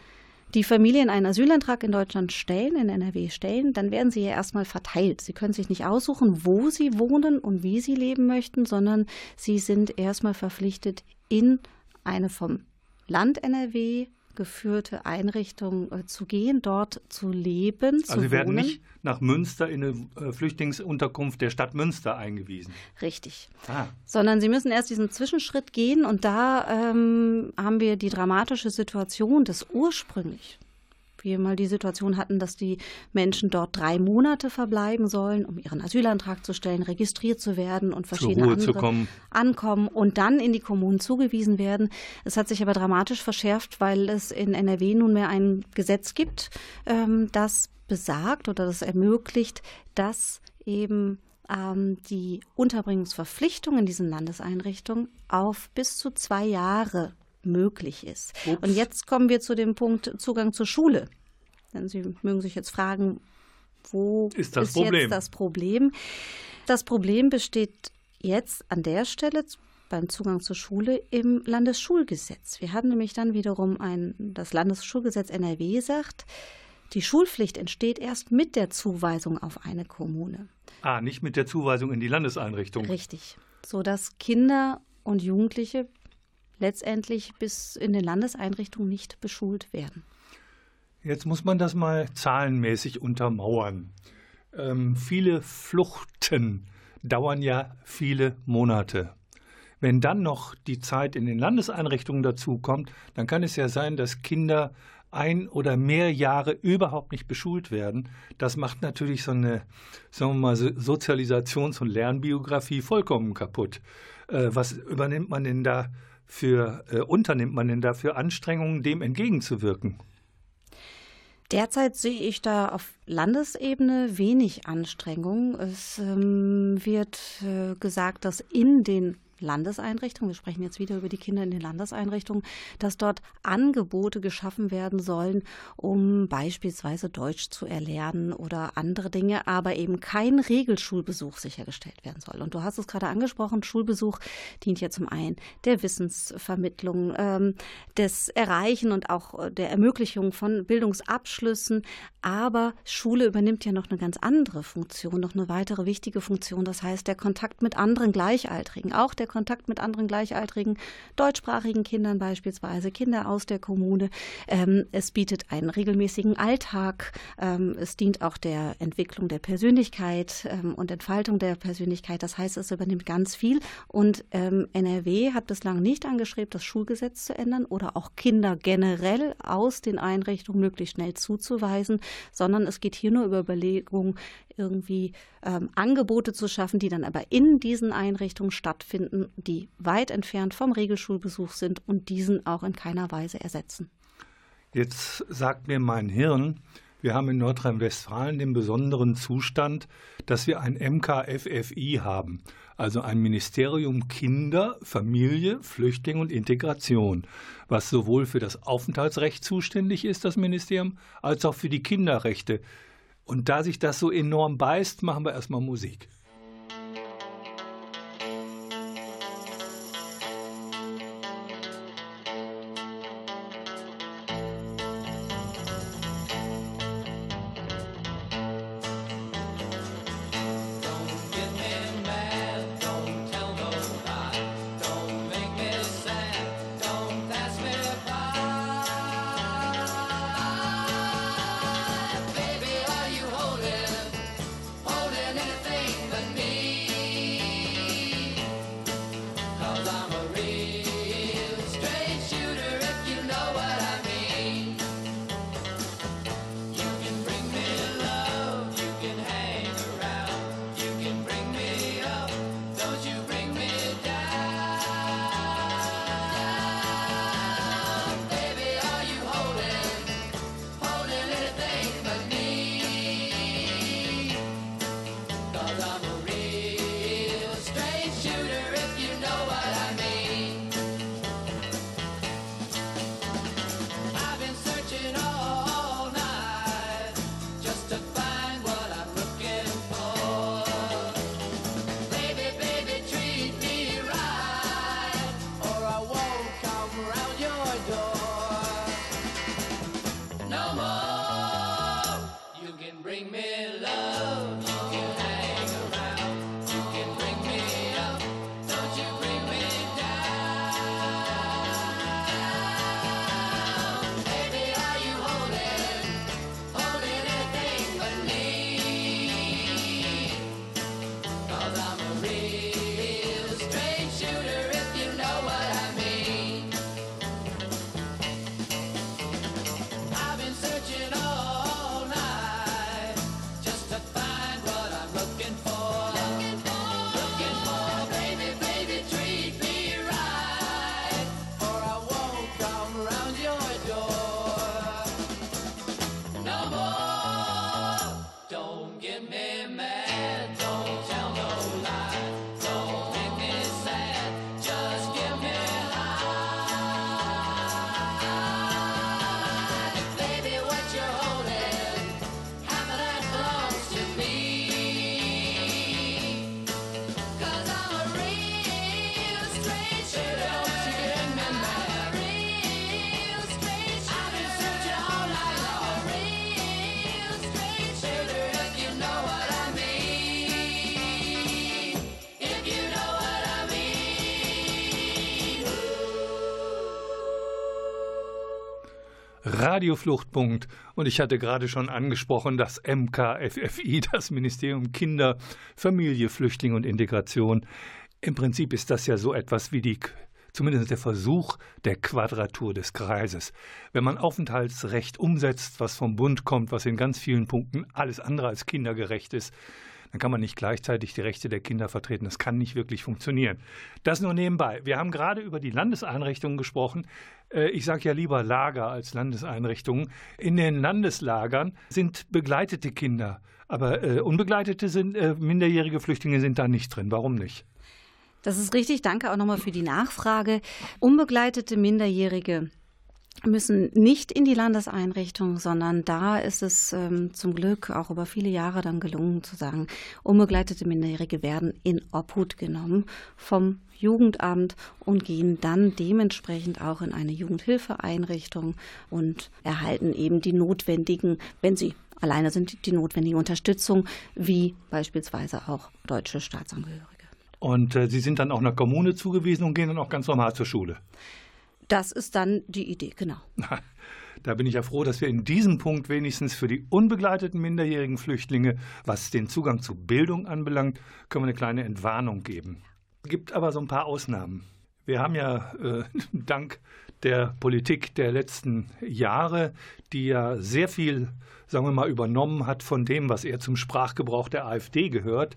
die 0.55 0.65
Familien 0.65 1.11
einen 1.11 1.27
Asylantrag 1.27 1.83
in 1.83 1.93
Deutschland 1.93 2.33
stellen, 2.33 2.77
in 2.77 2.89
NRW 2.89 3.29
stellen, 3.29 3.73
dann 3.75 3.91
werden 3.91 4.11
sie 4.11 4.23
ja 4.23 4.31
erstmal 4.31 4.65
verteilt. 4.65 5.21
Sie 5.21 5.35
können 5.35 5.53
sich 5.53 5.69
nicht 5.69 5.85
aussuchen, 5.85 6.47
wo 6.47 6.71
sie 6.71 6.99
wohnen 6.99 7.39
und 7.39 7.63
wie 7.63 7.81
sie 7.81 7.95
leben 7.95 8.27
möchten, 8.27 8.65
sondern 8.65 9.07
sie 9.37 9.59
sind 9.59 9.99
erstmal 9.99 10.35
verpflichtet, 10.35 11.05
in 11.29 11.59
eine 12.05 12.31
vom 12.31 12.61
Land 13.09 13.43
NRW 13.43 14.07
geführte 14.39 15.05
Einrichtung 15.05 15.91
äh, 15.91 16.07
zu 16.07 16.25
gehen, 16.25 16.63
dort 16.63 17.03
zu 17.09 17.29
leben. 17.29 18.05
Also 18.07 18.21
Sie 18.21 18.31
werden 18.31 18.55
nicht 18.55 18.81
nach 19.03 19.21
Münster 19.21 19.69
in 19.69 19.83
eine 19.83 20.29
äh, 20.29 20.33
Flüchtlingsunterkunft 20.33 21.41
der 21.41 21.51
Stadt 21.51 21.75
Münster 21.75 22.17
eingewiesen. 22.17 22.73
Richtig. 23.03 23.49
Ah. 23.67 23.87
Sondern 24.07 24.41
Sie 24.41 24.49
müssen 24.49 24.71
erst 24.71 24.91
diesen 24.91 25.11
Zwischenschritt 25.11 25.73
gehen 25.73 26.05
und 26.05 26.25
da 26.25 26.91
ähm, 26.91 27.53
haben 27.57 27.81
wir 27.81 27.97
die 27.97 28.11
dramatische 28.11 28.71
Situation, 28.71 29.45
dass 29.45 29.67
ursprünglich 29.73 30.61
wir 31.25 31.39
mal 31.39 31.57
die 31.57 31.67
Situation 31.67 32.17
hatten, 32.17 32.39
dass 32.39 32.57
die 32.57 32.79
Menschen 33.13 33.51
dort 33.51 33.77
drei 33.77 33.99
Monate 33.99 34.51
verbleiben 34.51 35.09
sollen, 35.09 35.45
um 35.45 35.59
ihren 35.59 35.81
Asylantrag 35.81 36.45
zu 36.45 36.53
stellen, 36.53 36.83
registriert 36.83 37.41
zu 37.41 37.57
werden 37.57 37.93
und 37.93 38.07
verschiedene 38.07 38.53
andere 38.53 39.07
ankommen 39.31 39.89
und 39.89 40.19
dann 40.19 40.41
in 40.41 40.53
die 40.53 40.61
Kommunen 40.61 41.01
zugewiesen 41.01 41.59
werden. 41.59 41.91
Es 42.25 42.37
hat 42.37 42.49
sich 42.49 42.63
aber 42.63 42.73
dramatisch 42.73 43.23
verschärft, 43.23 43.81
weil 43.81 44.09
es 44.09 44.31
in 44.31 44.55
NRW 44.55 44.95
nunmehr 44.95 45.29
ein 45.29 45.65
Gesetz 45.75 46.15
gibt, 46.15 46.51
ähm, 46.87 47.29
das 47.33 47.71
besagt 47.89 48.49
oder 48.49 48.67
das 48.67 48.83
ermöglicht, 48.83 49.63
dass 49.95 50.41
eben 50.65 51.19
ähm, 51.49 51.97
die 52.11 52.41
Unterbringungsverpflichtung 52.55 53.79
in 53.79 53.87
diesen 53.87 54.09
Landeseinrichtungen 54.09 55.09
auf 55.29 55.71
bis 55.75 55.97
zu 55.97 56.11
zwei 56.11 56.45
Jahre 56.45 57.15
möglich 57.51 58.07
ist. 58.07 58.33
Ups. 58.47 58.63
Und 58.63 58.75
jetzt 58.75 59.07
kommen 59.07 59.29
wir 59.29 59.41
zu 59.41 59.55
dem 59.55 59.75
Punkt 59.75 60.15
Zugang 60.19 60.53
zur 60.53 60.67
Schule. 60.67 61.09
Denn 61.75 61.89
Sie 61.89 62.15
mögen 62.23 62.41
sich 62.41 62.55
jetzt 62.55 62.71
fragen, 62.71 63.21
wo 63.91 64.31
ist, 64.35 64.57
das 64.57 64.71
ist 64.71 64.77
jetzt 64.77 65.11
das 65.11 65.29
Problem? 65.31 65.93
Das 66.67 66.85
Problem 66.85 67.31
besteht 67.31 67.93
jetzt 68.21 68.65
an 68.71 68.83
der 68.83 69.05
Stelle 69.05 69.45
beim 69.89 70.09
Zugang 70.09 70.41
zur 70.41 70.57
Schule 70.57 71.03
im 71.11 71.43
Landesschulgesetz. 71.45 72.61
Wir 72.61 72.73
haben 72.73 72.89
nämlich 72.89 73.15
dann 73.15 73.33
wiederum 73.33 73.81
ein, 73.81 74.15
das 74.19 74.53
Landesschulgesetz 74.53 75.31
NRW 75.31 75.81
sagt, 75.81 76.27
die 76.93 77.03
Schulpflicht 77.03 77.59
entsteht 77.59 77.99
erst 77.99 78.33
mit 78.33 78.57
der 78.57 78.71
Zuweisung 78.71 79.39
auf 79.39 79.65
eine 79.65 79.85
Kommune. 79.85 80.49
Ah, 80.83 81.01
nicht 81.01 81.23
mit 81.23 81.37
der 81.37 81.47
Zuweisung 81.47 81.93
in 81.93 82.01
die 82.01 82.09
Landeseinrichtung. 82.09 82.87
Richtig. 82.87 83.37
Sodass 83.65 84.19
Kinder 84.19 84.81
und 85.05 85.23
Jugendliche 85.23 85.89
letztendlich 86.59 87.35
bis 87.39 87.77
in 87.77 87.93
den 87.93 88.05
Landeseinrichtungen 88.05 88.89
nicht 88.89 89.21
beschult 89.21 89.73
werden. 89.73 90.03
Jetzt 91.03 91.27
muss 91.27 91.45
man 91.45 91.59
das 91.59 91.75
mal 91.75 92.13
zahlenmäßig 92.13 93.01
untermauern. 93.01 93.91
Ähm, 94.57 94.97
viele 94.97 95.43
Fluchten 95.43 96.67
dauern 97.03 97.43
ja 97.43 97.77
viele 97.85 98.37
Monate. 98.47 99.15
Wenn 99.81 100.01
dann 100.01 100.23
noch 100.23 100.55
die 100.67 100.81
Zeit 100.81 101.15
in 101.15 101.25
den 101.25 101.39
Landeseinrichtungen 101.39 102.23
dazu 102.23 102.59
kommt, 102.59 102.93
dann 103.15 103.29
kann 103.29 103.45
es 103.45 103.55
ja 103.55 103.69
sein, 103.69 103.97
dass 103.97 104.23
Kinder 104.23 104.75
ein 105.11 105.49
oder 105.49 105.77
mehr 105.77 106.13
Jahre 106.13 106.53
überhaupt 106.53 107.13
nicht 107.13 107.29
beschult 107.29 107.71
werden. 107.71 108.09
Das 108.37 108.57
macht 108.57 108.83
natürlich 108.83 109.23
so 109.23 109.31
eine, 109.31 109.63
sagen 110.11 110.33
wir 110.33 110.39
mal, 110.39 110.55
Sozialisations- 110.55 111.81
und 111.81 111.89
Lernbiografie 111.89 112.83
vollkommen 112.83 113.35
kaputt. 113.35 113.81
Äh, 114.29 114.49
was 114.51 114.73
übernimmt 114.73 115.31
man 115.31 115.45
denn 115.45 115.65
da 115.65 115.89
für 116.29 116.85
äh, 116.91 117.01
unternimmt 117.01 117.55
man 117.55 117.69
denn 117.69 117.81
da 117.81 117.95
für 117.95 118.15
Anstrengungen, 118.15 118.83
dem 118.83 119.03
entgegenzuwirken? 119.03 119.99
Derzeit 121.51 121.97
sehe 121.97 122.21
ich 122.21 122.43
da 122.43 122.69
auf 122.69 122.93
Landesebene 123.07 124.19
wenig 124.19 124.67
Anstrengung. 124.67 125.59
Es 125.59 125.99
ähm, 125.99 126.79
wird 126.85 127.19
äh, 127.43 127.75
gesagt, 127.81 128.27
dass 128.27 128.41
in 128.41 128.85
den 128.85 129.17
Landeseinrichtungen, 129.41 130.31
wir 130.31 130.37
sprechen 130.37 130.63
jetzt 130.63 130.79
wieder 130.79 130.97
über 130.97 131.09
die 131.09 131.17
Kinder 131.17 131.43
in 131.43 131.51
den 131.51 131.61
Landeseinrichtungen, 131.61 132.43
dass 132.79 132.97
dort 132.97 133.23
Angebote 133.43 134.21
geschaffen 134.21 134.71
werden 134.71 134.99
sollen, 134.99 135.43
um 135.77 136.29
beispielsweise 136.29 137.09
Deutsch 137.09 137.51
zu 137.51 137.67
erlernen 137.67 138.33
oder 138.33 138.73
andere 138.77 139.11
Dinge, 139.11 139.47
aber 139.47 139.77
eben 139.77 140.01
kein 140.01 140.41
Regelschulbesuch 140.41 141.39
sichergestellt 141.39 142.05
werden 142.05 142.21
soll. 142.21 142.43
Und 142.43 142.55
du 142.55 142.63
hast 142.63 142.79
es 142.79 142.87
gerade 142.87 143.07
angesprochen, 143.07 143.63
Schulbesuch 143.63 144.19
dient 144.65 144.81
ja 144.81 144.91
zum 144.91 145.09
einen 145.09 145.37
der 145.65 145.83
Wissensvermittlung, 145.83 147.15
ähm, 147.17 147.55
des 147.97 148.29
Erreichen 148.29 148.93
und 148.93 149.11
auch 149.11 149.51
der 149.51 149.71
Ermöglichung 149.71 150.33
von 150.33 150.65
Bildungsabschlüssen, 150.65 151.83
aber 152.23 152.75
Schule 152.85 153.27
übernimmt 153.27 153.65
ja 153.65 153.73
noch 153.73 153.89
eine 153.91 153.99
ganz 153.99 154.17
andere 154.17 154.63
Funktion, 154.63 155.21
noch 155.21 155.35
eine 155.35 155.49
weitere 155.49 155.87
wichtige 155.87 156.21
Funktion, 156.21 156.65
das 156.65 156.83
heißt 156.83 157.07
der 157.07 157.15
Kontakt 157.15 157.63
mit 157.63 157.77
anderen 157.77 158.13
Gleichaltrigen, 158.13 158.93
auch 158.93 159.15
der 159.15 159.27
Kontakt 159.29 159.69
mit 159.69 159.81
anderen 159.81 160.09
gleichaltrigen 160.09 160.77
deutschsprachigen 161.17 161.85
Kindern 161.85 162.19
beispielsweise, 162.19 162.91
Kinder 162.91 163.29
aus 163.29 163.47
der 163.47 163.59
Kommune. 163.59 164.11
Ähm, 164.49 164.87
es 164.93 165.11
bietet 165.11 165.51
einen 165.51 165.71
regelmäßigen 165.71 166.37
Alltag. 166.37 167.13
Ähm, 167.41 167.77
es 167.79 167.97
dient 167.97 168.23
auch 168.23 168.37
der 168.37 168.77
Entwicklung 168.79 169.29
der 169.29 169.39
Persönlichkeit 169.39 170.49
ähm, 170.51 170.75
und 170.75 170.91
Entfaltung 170.91 171.39
der 171.39 171.55
Persönlichkeit. 171.55 172.23
Das 172.23 172.39
heißt, 172.39 172.57
es 172.57 172.71
übernimmt 172.71 173.07
ganz 173.07 173.35
viel. 173.35 173.61
Und 173.87 174.25
ähm, 174.33 174.69
NRW 174.73 175.33
hat 175.33 175.47
bislang 175.47 175.81
nicht 175.81 176.07
angestrebt, 176.07 176.55
das 176.55 176.65
Schulgesetz 176.65 177.27
zu 177.27 177.37
ändern 177.37 177.65
oder 177.65 177.97
auch 177.97 178.13
Kinder 178.17 178.57
generell 178.57 179.35
aus 179.43 179.81
den 179.81 179.99
Einrichtungen 179.99 180.61
möglichst 180.61 180.97
schnell 180.97 181.15
zuzuweisen, 181.15 182.01
sondern 182.33 182.67
es 182.67 182.81
geht 182.81 182.95
hier 182.95 183.11
nur 183.11 183.25
über 183.25 183.41
Überlegungen, 183.41 184.17
irgendwie 184.59 185.13
ähm, 185.43 185.71
Angebote 185.75 186.33
zu 186.33 186.49
schaffen, 186.49 186.79
die 186.79 186.89
dann 186.89 187.05
aber 187.05 187.31
in 187.31 187.61
diesen 187.61 187.93
Einrichtungen 187.93 188.51
stattfinden, 188.51 189.31
die 189.37 189.69
weit 189.79 190.11
entfernt 190.11 190.55
vom 190.55 190.73
Regelschulbesuch 190.73 191.53
sind 191.53 191.83
und 191.87 192.09
diesen 192.09 192.45
auch 192.47 192.63
in 192.63 192.73
keiner 192.73 193.11
Weise 193.11 193.41
ersetzen. 193.41 193.91
Jetzt 194.75 195.25
sagt 195.29 195.67
mir 195.67 195.79
mein 195.79 196.09
Hirn, 196.09 196.61
wir 197.01 197.15
haben 197.15 197.29
in 197.29 197.39
Nordrhein-Westfalen 197.39 198.41
den 198.41 198.53
besonderen 198.53 199.15
Zustand, 199.15 199.87
dass 200.27 200.49
wir 200.49 200.61
ein 200.61 200.75
MKFFI 200.75 202.01
haben, 202.03 202.43
also 202.77 203.01
ein 203.03 203.19
Ministerium 203.19 204.09
Kinder, 204.09 204.77
Familie, 204.83 205.63
Flüchtling 205.63 206.19
und 206.19 206.33
Integration, 206.33 207.25
was 207.69 207.89
sowohl 207.89 208.27
für 208.27 208.41
das 208.41 208.65
Aufenthaltsrecht 208.65 209.45
zuständig 209.45 210.05
ist, 210.05 210.25
das 210.25 210.37
Ministerium, 210.37 210.99
als 211.23 211.45
auch 211.45 211.55
für 211.55 211.69
die 211.69 211.85
Kinderrechte. 211.85 212.61
Und 213.29 213.51
da 213.51 213.63
sich 213.63 213.79
das 213.79 213.99
so 213.99 214.11
enorm 214.11 214.57
beißt, 214.57 215.03
machen 215.03 215.27
wir 215.27 215.33
erstmal 215.33 215.61
Musik. 215.61 216.09
Radiofluchtpunkt. 389.79 390.67
Und 390.97 391.07
ich 391.07 391.21
hatte 391.21 391.39
gerade 391.39 391.69
schon 391.69 391.89
angesprochen, 391.89 392.57
das 392.57 392.83
MKFFI, 392.85 394.01
das 394.13 394.33
Ministerium 394.33 394.91
Kinder, 394.91 395.39
Familie, 395.77 396.29
Flüchtling 396.29 396.75
und 396.75 396.85
Integration. 396.85 397.65
Im 398.21 398.35
Prinzip 398.35 398.73
ist 398.73 398.91
das 398.91 399.07
ja 399.07 399.17
so 399.17 399.33
etwas 399.33 399.71
wie 399.71 399.81
die 399.81 400.01
zumindest 400.53 400.91
der 400.91 400.99
Versuch 400.99 401.59
der 401.85 401.95
Quadratur 401.95 402.75
des 402.75 402.93
Kreises. 402.93 403.53
Wenn 403.93 404.03
man 404.03 404.19
Aufenthaltsrecht 404.19 405.21
umsetzt, 405.21 405.79
was 405.79 405.95
vom 405.95 406.17
Bund 406.17 406.45
kommt, 406.45 406.73
was 406.73 406.85
in 406.85 406.97
ganz 406.97 407.21
vielen 407.21 407.47
Punkten 407.47 407.87
alles 407.93 408.19
andere 408.19 408.49
als 408.49 408.67
kindergerecht 408.67 409.35
ist, 409.35 409.55
dann 410.13 410.19
kann 410.19 410.31
man 410.31 410.41
nicht 410.41 410.57
gleichzeitig 410.57 411.15
die 411.15 411.21
Rechte 411.21 411.49
der 411.49 411.61
Kinder 411.61 411.89
vertreten. 411.89 412.25
Das 412.25 412.39
kann 412.39 412.59
nicht 412.59 412.75
wirklich 412.75 413.03
funktionieren. 413.03 413.59
Das 414.03 414.21
nur 414.21 414.35
nebenbei. 414.35 414.81
Wir 414.85 414.99
haben 414.99 415.11
gerade 415.11 415.41
über 415.41 415.61
die 415.61 415.71
Landeseinrichtungen 415.71 416.57
gesprochen. 416.57 417.07
Äh, 417.53 417.71
ich 417.71 417.85
sage 417.85 418.05
ja 418.05 418.13
lieber 418.13 418.43
Lager 418.43 418.89
als 418.89 419.15
Landeseinrichtungen. 419.15 420.11
In 420.39 420.57
den 420.57 420.81
Landeslagern 420.81 421.73
sind 421.89 422.31
begleitete 422.31 422.93
Kinder, 422.93 423.41
aber 423.69 424.03
äh, 424.03 424.21
unbegleitete 424.21 424.89
sind, 424.89 425.17
äh, 425.17 425.35
minderjährige 425.35 426.01
Flüchtlinge 426.01 426.41
sind 426.41 426.59
da 426.59 426.69
nicht 426.69 426.89
drin. 426.95 427.11
Warum 427.11 427.35
nicht? 427.35 427.65
Das 428.43 428.59
ist 428.59 428.73
richtig. 428.73 429.03
Danke 429.03 429.33
auch 429.33 429.37
nochmal 429.37 429.59
für 429.59 429.73
die 429.73 429.83
Nachfrage. 429.83 430.61
Unbegleitete 431.01 431.77
Minderjährige 431.77 432.71
müssen 433.45 433.91
nicht 433.95 434.33
in 434.33 434.45
die 434.45 434.55
Landeseinrichtung, 434.55 435.59
sondern 435.59 436.05
da 436.05 436.39
ist 436.39 436.63
es 436.63 436.93
ähm, 436.93 437.35
zum 437.35 437.55
Glück 437.55 437.91
auch 437.91 438.11
über 438.11 438.27
viele 438.27 438.49
Jahre 438.49 438.83
dann 438.83 439.01
gelungen 439.01 439.43
zu 439.43 439.57
sagen, 439.57 439.87
unbegleitete 440.23 440.87
Minderjährige 440.87 441.43
werden 441.43 441.75
in 441.83 442.03
Obhut 442.13 442.57
genommen 442.57 443.05
vom 443.37 443.79
Jugendamt 443.99 444.77
und 445.01 445.25
gehen 445.25 445.61
dann 445.61 445.97
dementsprechend 445.97 446.81
auch 446.81 447.03
in 447.03 447.13
eine 447.13 447.33
Jugendhilfeeinrichtung 447.33 448.75
und 449.11 449.51
erhalten 449.65 450.13
eben 450.13 450.41
die 450.41 450.53
notwendigen, 450.53 451.39
wenn 451.61 451.77
sie 451.77 451.95
alleine 452.21 452.51
sind, 452.51 452.87
die 452.87 452.93
notwendige 452.93 453.37
Unterstützung, 453.37 454.05
wie 454.35 454.75
beispielsweise 454.91 455.69
auch 455.69 455.91
deutsche 456.07 456.41
Staatsangehörige. 456.41 457.07
Und 457.61 457.97
äh, 457.97 458.09
Sie 458.09 458.21
sind 458.21 458.39
dann 458.39 458.53
auch 458.53 458.61
einer 458.61 458.73
Kommune 458.73 459.15
zugewiesen 459.15 459.65
und 459.65 459.75
gehen 459.75 459.89
dann 459.89 459.99
auch 459.99 460.09
ganz 460.09 460.29
normal 460.29 460.55
zur 460.55 460.67
Schule. 460.67 460.99
Das 461.89 462.13
ist 462.13 462.35
dann 462.35 462.63
die 462.69 462.91
Idee, 462.91 463.13
genau. 463.17 463.37
Da 464.45 464.55
bin 464.55 464.67
ich 464.67 464.75
ja 464.75 464.83
froh, 464.83 465.03
dass 465.03 465.21
wir 465.21 465.27
in 465.27 465.43
diesem 465.43 465.79
Punkt 465.79 466.09
wenigstens 466.09 466.55
für 466.55 466.69
die 466.69 466.87
unbegleiteten 466.91 467.61
minderjährigen 467.61 468.19
Flüchtlinge, 468.19 468.77
was 469.05 469.31
den 469.31 469.49
Zugang 469.49 469.83
zu 469.83 469.97
Bildung 469.97 470.47
anbelangt, 470.47 471.01
können 471.29 471.45
wir 471.45 471.49
eine 471.49 471.59
kleine 471.59 471.83
Entwarnung 471.83 472.45
geben. 472.45 472.83
Es 473.25 473.31
gibt 473.31 473.53
aber 473.53 473.73
so 473.73 473.81
ein 473.81 473.89
paar 473.89 474.07
Ausnahmen. 474.07 474.65
Wir 475.07 475.21
haben 475.21 475.35
ja 475.35 475.73
äh, 475.83 476.05
dank 476.33 476.79
der 477.23 477.57
Politik 477.59 478.15
der 478.15 478.31
letzten 478.31 478.91
Jahre, 479.01 479.73
die 480.13 480.27
ja 480.27 480.57
sehr 480.57 480.89
viel, 480.89 481.29
sagen 481.67 481.85
wir 481.87 481.93
mal, 481.93 482.09
übernommen 482.09 482.67
hat 482.67 482.83
von 482.83 483.05
dem, 483.05 483.29
was 483.29 483.45
eher 483.45 483.59
zum 483.59 483.77
Sprachgebrauch 483.77 484.49
der 484.49 484.67
AfD 484.67 485.09
gehört, 485.09 485.57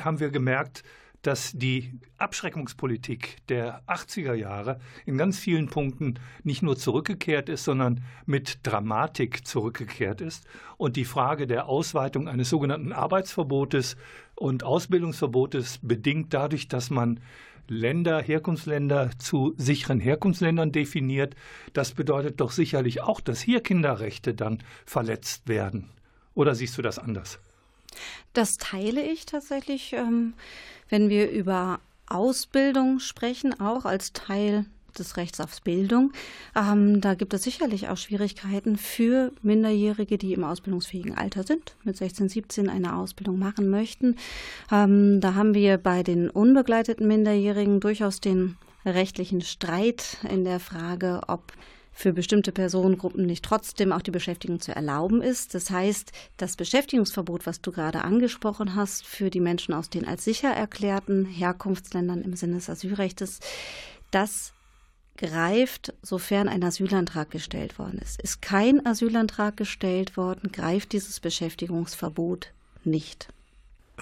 haben 0.00 0.20
wir 0.20 0.30
gemerkt, 0.30 0.84
dass 1.22 1.52
die 1.52 1.98
Abschreckungspolitik 2.18 3.46
der 3.48 3.82
80er 3.86 4.34
Jahre 4.34 4.80
in 5.04 5.18
ganz 5.18 5.38
vielen 5.38 5.68
Punkten 5.68 6.14
nicht 6.44 6.62
nur 6.62 6.76
zurückgekehrt 6.76 7.48
ist, 7.48 7.64
sondern 7.64 8.02
mit 8.26 8.60
Dramatik 8.62 9.46
zurückgekehrt 9.46 10.20
ist. 10.20 10.46
Und 10.76 10.96
die 10.96 11.04
Frage 11.04 11.46
der 11.46 11.66
Ausweitung 11.66 12.28
eines 12.28 12.48
sogenannten 12.48 12.92
Arbeitsverbotes 12.92 13.96
und 14.34 14.64
Ausbildungsverbotes 14.64 15.80
bedingt 15.82 16.32
dadurch, 16.32 16.68
dass 16.68 16.90
man 16.90 17.20
Länder, 17.68 18.20
Herkunftsländer 18.20 19.10
zu 19.18 19.54
sicheren 19.56 20.00
Herkunftsländern 20.00 20.72
definiert. 20.72 21.36
Das 21.72 21.92
bedeutet 21.92 22.40
doch 22.40 22.50
sicherlich 22.50 23.00
auch, 23.02 23.20
dass 23.20 23.40
hier 23.40 23.60
Kinderrechte 23.60 24.34
dann 24.34 24.62
verletzt 24.84 25.48
werden. 25.48 25.90
Oder 26.34 26.56
siehst 26.56 26.76
du 26.78 26.82
das 26.82 26.98
anders? 26.98 27.38
Das 28.32 28.56
teile 28.58 29.02
ich 29.02 29.26
tatsächlich. 29.26 29.92
Ähm 29.92 30.34
wenn 30.90 31.08
wir 31.08 31.30
über 31.30 31.80
Ausbildung 32.06 32.98
sprechen, 32.98 33.58
auch 33.58 33.84
als 33.84 34.12
Teil 34.12 34.66
des 34.98 35.16
Rechts 35.16 35.40
auf 35.40 35.62
Bildung. 35.62 36.12
Ähm, 36.56 37.00
da 37.00 37.14
gibt 37.14 37.32
es 37.32 37.44
sicherlich 37.44 37.88
auch 37.88 37.96
Schwierigkeiten 37.96 38.76
für 38.76 39.30
Minderjährige, 39.40 40.18
die 40.18 40.32
im 40.32 40.42
ausbildungsfähigen 40.42 41.16
Alter 41.16 41.44
sind, 41.44 41.76
mit 41.84 41.96
16, 41.96 42.28
17 42.28 42.68
eine 42.68 42.96
Ausbildung 42.96 43.38
machen 43.38 43.70
möchten. 43.70 44.16
Ähm, 44.72 45.20
da 45.20 45.34
haben 45.34 45.54
wir 45.54 45.78
bei 45.78 46.02
den 46.02 46.28
unbegleiteten 46.28 47.06
Minderjährigen 47.06 47.78
durchaus 47.78 48.20
den 48.20 48.56
rechtlichen 48.84 49.42
Streit 49.42 50.18
in 50.28 50.44
der 50.44 50.58
Frage, 50.58 51.20
ob 51.28 51.52
für 52.00 52.14
bestimmte 52.14 52.50
Personengruppen 52.50 53.26
nicht 53.26 53.44
trotzdem 53.44 53.92
auch 53.92 54.00
die 54.00 54.10
Beschäftigung 54.10 54.58
zu 54.58 54.74
erlauben 54.74 55.20
ist. 55.20 55.54
Das 55.54 55.70
heißt, 55.70 56.12
das 56.38 56.56
Beschäftigungsverbot, 56.56 57.46
was 57.46 57.60
du 57.60 57.72
gerade 57.72 58.02
angesprochen 58.02 58.74
hast, 58.74 59.06
für 59.06 59.28
die 59.28 59.40
Menschen 59.40 59.74
aus 59.74 59.90
den 59.90 60.08
als 60.08 60.24
sicher 60.24 60.48
erklärten 60.48 61.26
Herkunftsländern 61.26 62.22
im 62.22 62.34
Sinne 62.36 62.54
des 62.54 62.70
Asylrechts, 62.70 63.40
das 64.10 64.54
greift, 65.18 65.92
sofern 66.00 66.48
ein 66.48 66.64
Asylantrag 66.64 67.30
gestellt 67.30 67.78
worden 67.78 67.98
ist. 67.98 68.22
Ist 68.22 68.40
kein 68.40 68.86
Asylantrag 68.86 69.58
gestellt 69.58 70.16
worden, 70.16 70.50
greift 70.52 70.92
dieses 70.92 71.20
Beschäftigungsverbot 71.20 72.54
nicht. 72.82 73.28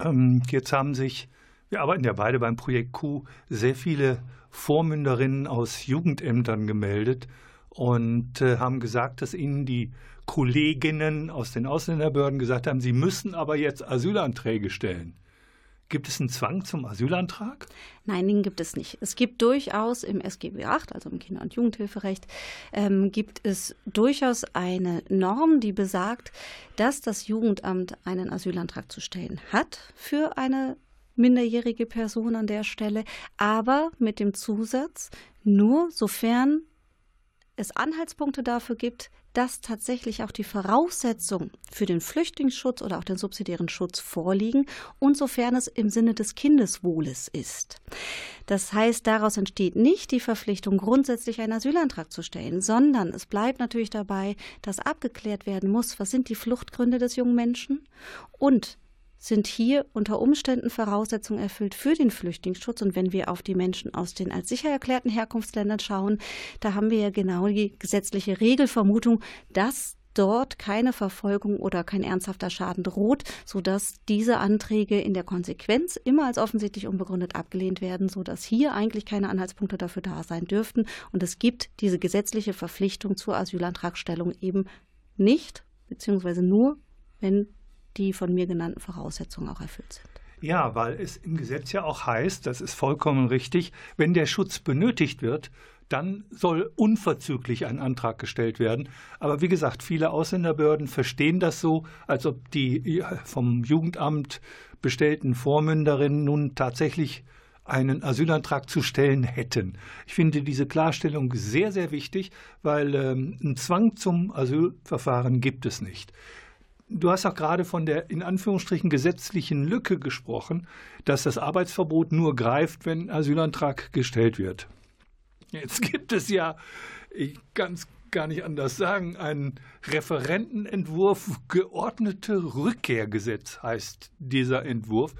Ähm, 0.00 0.42
jetzt 0.50 0.72
haben 0.72 0.94
sich, 0.94 1.28
wir 1.68 1.80
arbeiten 1.80 2.04
ja 2.04 2.12
beide 2.12 2.38
beim 2.38 2.54
Projekt 2.54 2.92
Q, 2.92 3.24
sehr 3.48 3.74
viele 3.74 4.22
Vormünderinnen 4.50 5.48
aus 5.48 5.86
Jugendämtern 5.86 6.68
gemeldet 6.68 7.26
und 7.78 8.40
äh, 8.40 8.56
haben 8.58 8.80
gesagt, 8.80 9.22
dass 9.22 9.34
ihnen 9.34 9.64
die 9.64 9.92
Kolleginnen 10.26 11.30
aus 11.30 11.52
den 11.52 11.64
Ausländerbehörden 11.64 12.40
gesagt 12.40 12.66
haben, 12.66 12.80
sie 12.80 12.92
müssen 12.92 13.36
aber 13.36 13.56
jetzt 13.56 13.86
Asylanträge 13.86 14.68
stellen. 14.68 15.14
Gibt 15.88 16.08
es 16.08 16.18
einen 16.18 16.28
Zwang 16.28 16.64
zum 16.64 16.84
Asylantrag? 16.84 17.66
Nein, 18.04 18.26
den 18.26 18.42
gibt 18.42 18.60
es 18.60 18.74
nicht. 18.74 18.98
Es 19.00 19.14
gibt 19.14 19.40
durchaus 19.40 20.02
im 20.02 20.20
SGB 20.20 20.58
VIII, 20.58 20.92
also 20.92 21.08
im 21.08 21.20
Kinder- 21.20 21.40
und 21.40 21.54
Jugendhilferecht, 21.54 22.26
ähm, 22.72 23.12
gibt 23.12 23.40
es 23.44 23.76
durchaus 23.86 24.44
eine 24.54 25.04
Norm, 25.08 25.60
die 25.60 25.72
besagt, 25.72 26.32
dass 26.74 27.00
das 27.00 27.28
Jugendamt 27.28 27.96
einen 28.04 28.30
Asylantrag 28.30 28.90
zu 28.90 29.00
stellen 29.00 29.40
hat 29.52 29.78
für 29.94 30.36
eine 30.36 30.76
minderjährige 31.14 31.86
Person 31.86 32.34
an 32.34 32.48
der 32.48 32.64
Stelle, 32.64 33.04
aber 33.36 33.92
mit 33.98 34.18
dem 34.18 34.34
Zusatz, 34.34 35.10
nur 35.44 35.90
sofern 35.92 36.62
es 37.58 37.74
Anhaltspunkte 37.74 38.42
dafür 38.42 38.76
gibt, 38.76 39.10
dass 39.32 39.60
tatsächlich 39.60 40.22
auch 40.22 40.30
die 40.30 40.44
Voraussetzungen 40.44 41.50
für 41.70 41.86
den 41.86 42.00
Flüchtlingsschutz 42.00 42.82
oder 42.82 42.98
auch 42.98 43.04
den 43.04 43.18
subsidiären 43.18 43.68
Schutz 43.68 44.00
vorliegen 44.00 44.66
und 44.98 45.16
sofern 45.16 45.54
es 45.54 45.66
im 45.66 45.90
Sinne 45.90 46.14
des 46.14 46.34
Kindeswohles 46.34 47.28
ist. 47.28 47.76
Das 48.46 48.72
heißt, 48.72 49.06
daraus 49.06 49.36
entsteht 49.36 49.76
nicht 49.76 50.10
die 50.10 50.20
Verpflichtung, 50.20 50.78
grundsätzlich 50.78 51.40
einen 51.40 51.52
Asylantrag 51.52 52.10
zu 52.12 52.22
stellen, 52.22 52.62
sondern 52.62 53.08
es 53.08 53.26
bleibt 53.26 53.58
natürlich 53.58 53.90
dabei, 53.90 54.36
dass 54.62 54.78
abgeklärt 54.78 55.46
werden 55.46 55.70
muss, 55.70 55.98
was 55.98 56.10
sind 56.10 56.28
die 56.28 56.34
Fluchtgründe 56.34 56.98
des 56.98 57.16
jungen 57.16 57.34
Menschen 57.34 57.86
und 58.38 58.78
sind 59.18 59.46
hier 59.46 59.86
unter 59.92 60.20
Umständen 60.20 60.70
Voraussetzungen 60.70 61.42
erfüllt 61.42 61.74
für 61.74 61.94
den 61.94 62.10
Flüchtlingsschutz. 62.10 62.82
Und 62.82 62.94
wenn 62.94 63.12
wir 63.12 63.28
auf 63.28 63.42
die 63.42 63.54
Menschen 63.54 63.92
aus 63.94 64.14
den 64.14 64.32
als 64.32 64.48
sicher 64.48 64.70
erklärten 64.70 65.10
Herkunftsländern 65.10 65.80
schauen, 65.80 66.18
da 66.60 66.74
haben 66.74 66.90
wir 66.90 66.98
ja 66.98 67.10
genau 67.10 67.48
die 67.48 67.76
gesetzliche 67.78 68.40
Regelvermutung, 68.40 69.20
dass 69.52 69.98
dort 70.14 70.58
keine 70.58 70.92
Verfolgung 70.92 71.58
oder 71.58 71.84
kein 71.84 72.02
ernsthafter 72.02 72.50
Schaden 72.50 72.82
droht, 72.82 73.22
sodass 73.44 73.94
diese 74.08 74.38
Anträge 74.38 75.00
in 75.00 75.14
der 75.14 75.22
Konsequenz 75.22 75.96
immer 75.96 76.26
als 76.26 76.38
offensichtlich 76.38 76.88
unbegründet 76.88 77.36
abgelehnt 77.36 77.80
werden, 77.80 78.08
sodass 78.08 78.44
hier 78.44 78.74
eigentlich 78.74 79.04
keine 79.04 79.28
Anhaltspunkte 79.28 79.78
dafür 79.78 80.02
da 80.02 80.22
sein 80.24 80.44
dürften. 80.44 80.86
Und 81.12 81.22
es 81.22 81.38
gibt 81.38 81.70
diese 81.80 81.98
gesetzliche 81.98 82.52
Verpflichtung 82.52 83.16
zur 83.16 83.36
Asylantragstellung 83.36 84.32
eben 84.40 84.64
nicht, 85.16 85.64
beziehungsweise 85.88 86.42
nur, 86.42 86.78
wenn 87.20 87.48
die 87.96 88.12
von 88.12 88.34
mir 88.34 88.46
genannten 88.46 88.80
Voraussetzungen 88.80 89.48
auch 89.48 89.60
erfüllt 89.60 89.92
sind. 89.94 90.08
Ja, 90.40 90.74
weil 90.74 91.00
es 91.00 91.16
im 91.16 91.36
Gesetz 91.36 91.72
ja 91.72 91.82
auch 91.82 92.06
heißt, 92.06 92.46
das 92.46 92.60
ist 92.60 92.74
vollkommen 92.74 93.26
richtig, 93.28 93.72
wenn 93.96 94.14
der 94.14 94.26
Schutz 94.26 94.60
benötigt 94.60 95.20
wird, 95.22 95.50
dann 95.88 96.24
soll 96.30 96.70
unverzüglich 96.76 97.66
ein 97.66 97.78
Antrag 97.78 98.18
gestellt 98.18 98.60
werden. 98.60 98.88
Aber 99.20 99.40
wie 99.40 99.48
gesagt, 99.48 99.82
viele 99.82 100.10
Ausländerbehörden 100.10 100.86
verstehen 100.86 101.40
das 101.40 101.60
so, 101.60 101.84
als 102.06 102.26
ob 102.26 102.50
die 102.50 103.02
vom 103.24 103.64
Jugendamt 103.64 104.40
bestellten 104.82 105.34
Vormünderinnen 105.34 106.24
nun 106.24 106.54
tatsächlich 106.54 107.24
einen 107.64 108.02
Asylantrag 108.02 108.68
zu 108.70 108.82
stellen 108.82 109.24
hätten. 109.24 109.74
Ich 110.06 110.14
finde 110.14 110.42
diese 110.42 110.66
Klarstellung 110.66 111.32
sehr, 111.34 111.70
sehr 111.70 111.90
wichtig, 111.90 112.30
weil 112.62 112.94
ähm, 112.94 113.36
einen 113.42 113.56
Zwang 113.56 113.96
zum 113.96 114.30
Asylverfahren 114.30 115.40
gibt 115.40 115.66
es 115.66 115.82
nicht. 115.82 116.12
Du 116.90 117.10
hast 117.10 117.26
auch 117.26 117.34
gerade 117.34 117.64
von 117.64 117.84
der 117.84 118.10
in 118.10 118.22
Anführungsstrichen 118.22 118.88
gesetzlichen 118.88 119.64
Lücke 119.64 119.98
gesprochen, 119.98 120.66
dass 121.04 121.22
das 121.22 121.36
Arbeitsverbot 121.36 122.12
nur 122.12 122.34
greift, 122.34 122.86
wenn 122.86 123.10
Asylantrag 123.10 123.92
gestellt 123.92 124.38
wird. 124.38 124.68
Jetzt 125.50 125.82
gibt 125.82 126.12
es 126.12 126.28
ja, 126.28 126.56
ich 127.10 127.38
kann 127.54 127.74
es 127.74 127.86
gar 128.10 128.26
nicht 128.26 128.44
anders 128.44 128.76
sagen, 128.76 129.16
einen 129.16 129.56
Referentenentwurf 129.86 131.40
geordnete 131.48 132.54
Rückkehrgesetz 132.54 133.62
heißt 133.62 134.10
dieser 134.18 134.64
Entwurf. 134.64 135.14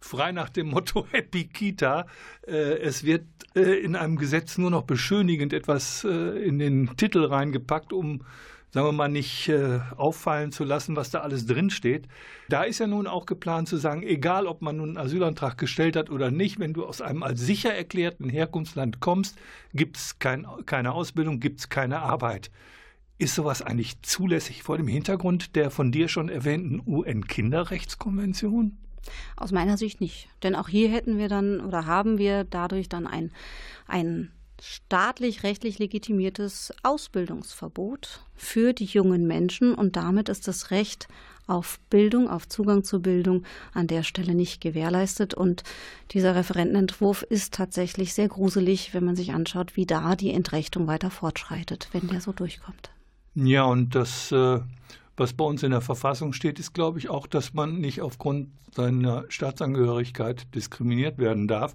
Frei 0.00 0.30
nach 0.30 0.48
dem 0.48 0.68
Motto 0.68 1.06
Happy 1.10 1.48
Kita. 1.48 2.06
Äh, 2.46 2.78
es 2.78 3.04
wird 3.04 3.24
äh, 3.56 3.80
in 3.80 3.96
einem 3.96 4.16
Gesetz 4.16 4.58
nur 4.58 4.70
noch 4.70 4.82
beschönigend 4.82 5.52
etwas 5.52 6.04
äh, 6.04 6.08
in 6.08 6.58
den 6.58 6.96
Titel 6.96 7.24
reingepackt, 7.24 7.92
um 7.92 8.24
sagen 8.70 8.86
wir 8.86 8.92
mal, 8.92 9.08
nicht 9.08 9.48
äh, 9.48 9.80
auffallen 9.96 10.52
zu 10.52 10.64
lassen, 10.64 10.96
was 10.96 11.10
da 11.10 11.20
alles 11.20 11.46
drinsteht. 11.46 12.06
Da 12.48 12.64
ist 12.64 12.78
ja 12.78 12.86
nun 12.86 13.06
auch 13.06 13.26
geplant 13.26 13.68
zu 13.68 13.76
sagen, 13.76 14.02
egal 14.02 14.46
ob 14.46 14.62
man 14.62 14.76
nun 14.76 14.90
einen 14.90 14.98
Asylantrag 14.98 15.56
gestellt 15.56 15.96
hat 15.96 16.10
oder 16.10 16.30
nicht, 16.30 16.58
wenn 16.58 16.74
du 16.74 16.84
aus 16.84 17.00
einem 17.00 17.22
als 17.22 17.40
sicher 17.40 17.72
erklärten 17.72 18.28
Herkunftsland 18.28 19.00
kommst, 19.00 19.38
gibt 19.72 19.96
es 19.96 20.18
kein, 20.18 20.46
keine 20.66 20.92
Ausbildung, 20.92 21.40
gibt 21.40 21.60
es 21.60 21.68
keine 21.68 22.00
Arbeit. 22.00 22.50
Ist 23.16 23.34
sowas 23.34 23.62
eigentlich 23.62 24.00
zulässig 24.02 24.62
vor 24.62 24.76
dem 24.76 24.86
Hintergrund 24.86 25.56
der 25.56 25.70
von 25.70 25.90
dir 25.90 26.08
schon 26.08 26.28
erwähnten 26.28 26.80
UN-Kinderrechtskonvention? 26.86 28.76
Aus 29.36 29.50
meiner 29.50 29.76
Sicht 29.76 30.00
nicht. 30.00 30.28
Denn 30.42 30.54
auch 30.54 30.68
hier 30.68 30.88
hätten 30.90 31.18
wir 31.18 31.28
dann 31.28 31.60
oder 31.60 31.86
haben 31.86 32.18
wir 32.18 32.44
dadurch 32.44 32.88
dann 32.88 33.06
ein, 33.06 33.32
ein 33.86 34.30
staatlich-rechtlich 34.60 35.78
legitimiertes 35.78 36.72
Ausbildungsverbot 36.82 38.20
für 38.34 38.72
die 38.72 38.84
jungen 38.84 39.26
Menschen 39.26 39.74
und 39.74 39.96
damit 39.96 40.28
ist 40.28 40.48
das 40.48 40.70
Recht 40.70 41.08
auf 41.48 41.80
Bildung, 41.90 42.28
auf 42.28 42.46
Zugang 42.46 42.84
zur 42.84 43.00
Bildung 43.00 43.44
an 43.72 43.86
der 43.86 44.02
Stelle 44.02 44.34
nicht 44.34 44.60
gewährleistet. 44.60 45.34
Und 45.34 45.64
dieser 46.10 46.36
Referentenentwurf 46.36 47.22
ist 47.22 47.54
tatsächlich 47.54 48.14
sehr 48.14 48.28
gruselig, 48.28 48.94
wenn 48.94 49.04
man 49.04 49.16
sich 49.16 49.32
anschaut, 49.32 49.74
wie 49.74 49.86
da 49.86 50.14
die 50.14 50.32
Entrechtung 50.32 50.86
weiter 50.86 51.10
fortschreitet, 51.10 51.88
wenn 51.92 52.06
der 52.08 52.20
so 52.20 52.32
durchkommt. 52.32 52.90
Ja, 53.34 53.64
und 53.64 53.94
das, 53.94 54.30
äh, 54.30 54.60
was 55.16 55.32
bei 55.32 55.44
uns 55.44 55.62
in 55.62 55.70
der 55.70 55.80
Verfassung 55.80 56.32
steht, 56.32 56.58
ist, 56.58 56.74
glaube 56.74 56.98
ich, 56.98 57.08
auch, 57.08 57.26
dass 57.26 57.54
man 57.54 57.78
nicht 57.80 58.02
aufgrund 58.02 58.50
seiner 58.74 59.24
Staatsangehörigkeit 59.28 60.54
diskriminiert 60.54 61.18
werden 61.18 61.48
darf. 61.48 61.74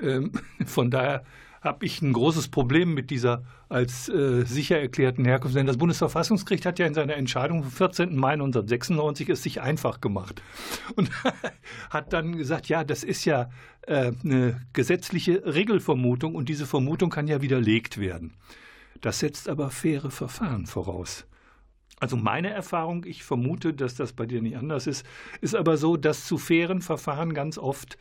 Ähm, 0.00 0.32
von 0.66 0.90
daher 0.90 1.24
habe 1.60 1.84
ich 1.84 2.00
ein 2.00 2.12
großes 2.12 2.48
Problem 2.48 2.94
mit 2.94 3.10
dieser 3.10 3.44
als 3.68 4.08
äh, 4.08 4.44
sicher 4.44 4.80
erklärten 4.80 5.24
Herkunft. 5.24 5.56
Denn 5.56 5.66
das 5.66 5.76
Bundesverfassungsgericht 5.76 6.64
hat 6.64 6.78
ja 6.78 6.86
in 6.86 6.94
seiner 6.94 7.16
Entscheidung 7.16 7.62
vom 7.62 7.70
14. 7.70 8.16
Mai 8.16 8.32
1996 8.32 9.28
es 9.28 9.42
sich 9.42 9.60
einfach 9.60 10.00
gemacht 10.00 10.42
und 10.96 11.10
hat 11.90 12.12
dann 12.12 12.36
gesagt, 12.36 12.68
ja, 12.68 12.82
das 12.82 13.04
ist 13.04 13.24
ja 13.24 13.50
äh, 13.82 14.12
eine 14.24 14.60
gesetzliche 14.72 15.42
Regelvermutung 15.44 16.34
und 16.34 16.48
diese 16.48 16.66
Vermutung 16.66 17.10
kann 17.10 17.28
ja 17.28 17.42
widerlegt 17.42 17.98
werden. 17.98 18.32
Das 19.00 19.18
setzt 19.18 19.48
aber 19.48 19.70
faire 19.70 20.10
Verfahren 20.10 20.66
voraus. 20.66 21.26
Also 22.00 22.16
meine 22.16 22.48
Erfahrung, 22.48 23.04
ich 23.04 23.24
vermute, 23.24 23.74
dass 23.74 23.94
das 23.94 24.14
bei 24.14 24.24
dir 24.24 24.40
nicht 24.40 24.56
anders 24.56 24.86
ist, 24.86 25.04
ist 25.42 25.54
aber 25.54 25.76
so, 25.76 25.98
dass 25.98 26.24
zu 26.24 26.38
fairen 26.38 26.80
Verfahren 26.80 27.34
ganz 27.34 27.58
oft 27.58 27.98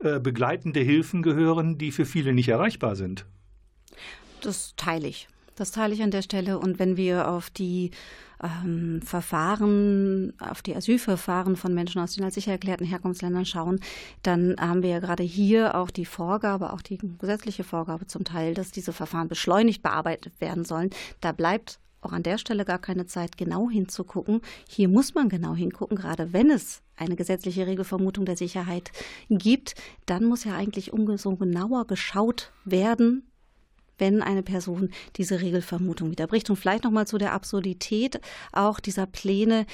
äh, 0.00 0.20
begleitende 0.20 0.80
Hilfen 0.80 1.22
gehören, 1.22 1.78
die 1.78 1.92
für 1.92 2.06
viele 2.06 2.32
nicht 2.32 2.48
erreichbar 2.48 2.96
sind. 2.96 3.26
Das 4.42 4.74
teile 4.76 5.08
ich. 5.08 5.28
Das 5.56 5.72
teile 5.72 5.92
ich 5.92 6.02
an 6.02 6.12
der 6.12 6.22
Stelle. 6.22 6.58
Und 6.60 6.78
wenn 6.78 6.96
wir 6.96 7.28
auf 7.28 7.50
die 7.50 7.90
ähm, 8.40 9.02
Verfahren, 9.02 10.32
auf 10.38 10.62
die 10.62 10.76
Asylverfahren 10.76 11.56
von 11.56 11.74
Menschen 11.74 12.00
aus 12.00 12.14
den 12.14 12.22
als 12.22 12.34
sicher 12.34 12.52
erklärten 12.52 12.84
Herkunftsländern 12.84 13.44
schauen, 13.44 13.80
dann 14.22 14.54
haben 14.60 14.82
wir 14.82 14.90
ja 14.90 15.00
gerade 15.00 15.24
hier 15.24 15.74
auch 15.74 15.90
die 15.90 16.04
Vorgabe, 16.04 16.72
auch 16.72 16.82
die 16.82 16.98
gesetzliche 17.18 17.64
Vorgabe 17.64 18.06
zum 18.06 18.22
Teil, 18.22 18.54
dass 18.54 18.70
diese 18.70 18.92
Verfahren 18.92 19.28
beschleunigt 19.28 19.82
bearbeitet 19.82 20.40
werden 20.40 20.64
sollen. 20.64 20.90
Da 21.20 21.32
bleibt 21.32 21.80
auch 22.00 22.12
an 22.12 22.22
der 22.22 22.38
Stelle 22.38 22.64
gar 22.64 22.78
keine 22.78 23.06
Zeit, 23.06 23.36
genau 23.36 23.68
hinzugucken. 23.70 24.40
Hier 24.68 24.88
muss 24.88 25.14
man 25.14 25.28
genau 25.28 25.54
hingucken, 25.54 25.96
gerade 25.96 26.32
wenn 26.32 26.50
es 26.50 26.82
eine 26.96 27.16
gesetzliche 27.16 27.66
Regelvermutung 27.66 28.24
der 28.24 28.36
Sicherheit 28.36 28.90
gibt, 29.28 29.74
dann 30.06 30.24
muss 30.24 30.44
ja 30.44 30.54
eigentlich 30.54 30.92
umso 30.92 31.36
genauer 31.36 31.86
geschaut 31.86 32.52
werden, 32.64 33.28
wenn 33.98 34.22
eine 34.22 34.42
Person 34.42 34.90
diese 35.16 35.40
Regelvermutung 35.40 36.10
widerbricht. 36.10 36.48
Und 36.50 36.56
vielleicht 36.56 36.84
noch 36.84 36.90
mal 36.90 37.06
zu 37.06 37.18
der 37.18 37.32
Absurdität 37.32 38.20
auch 38.52 38.80
dieser 38.80 39.06
Pläne, 39.06 39.66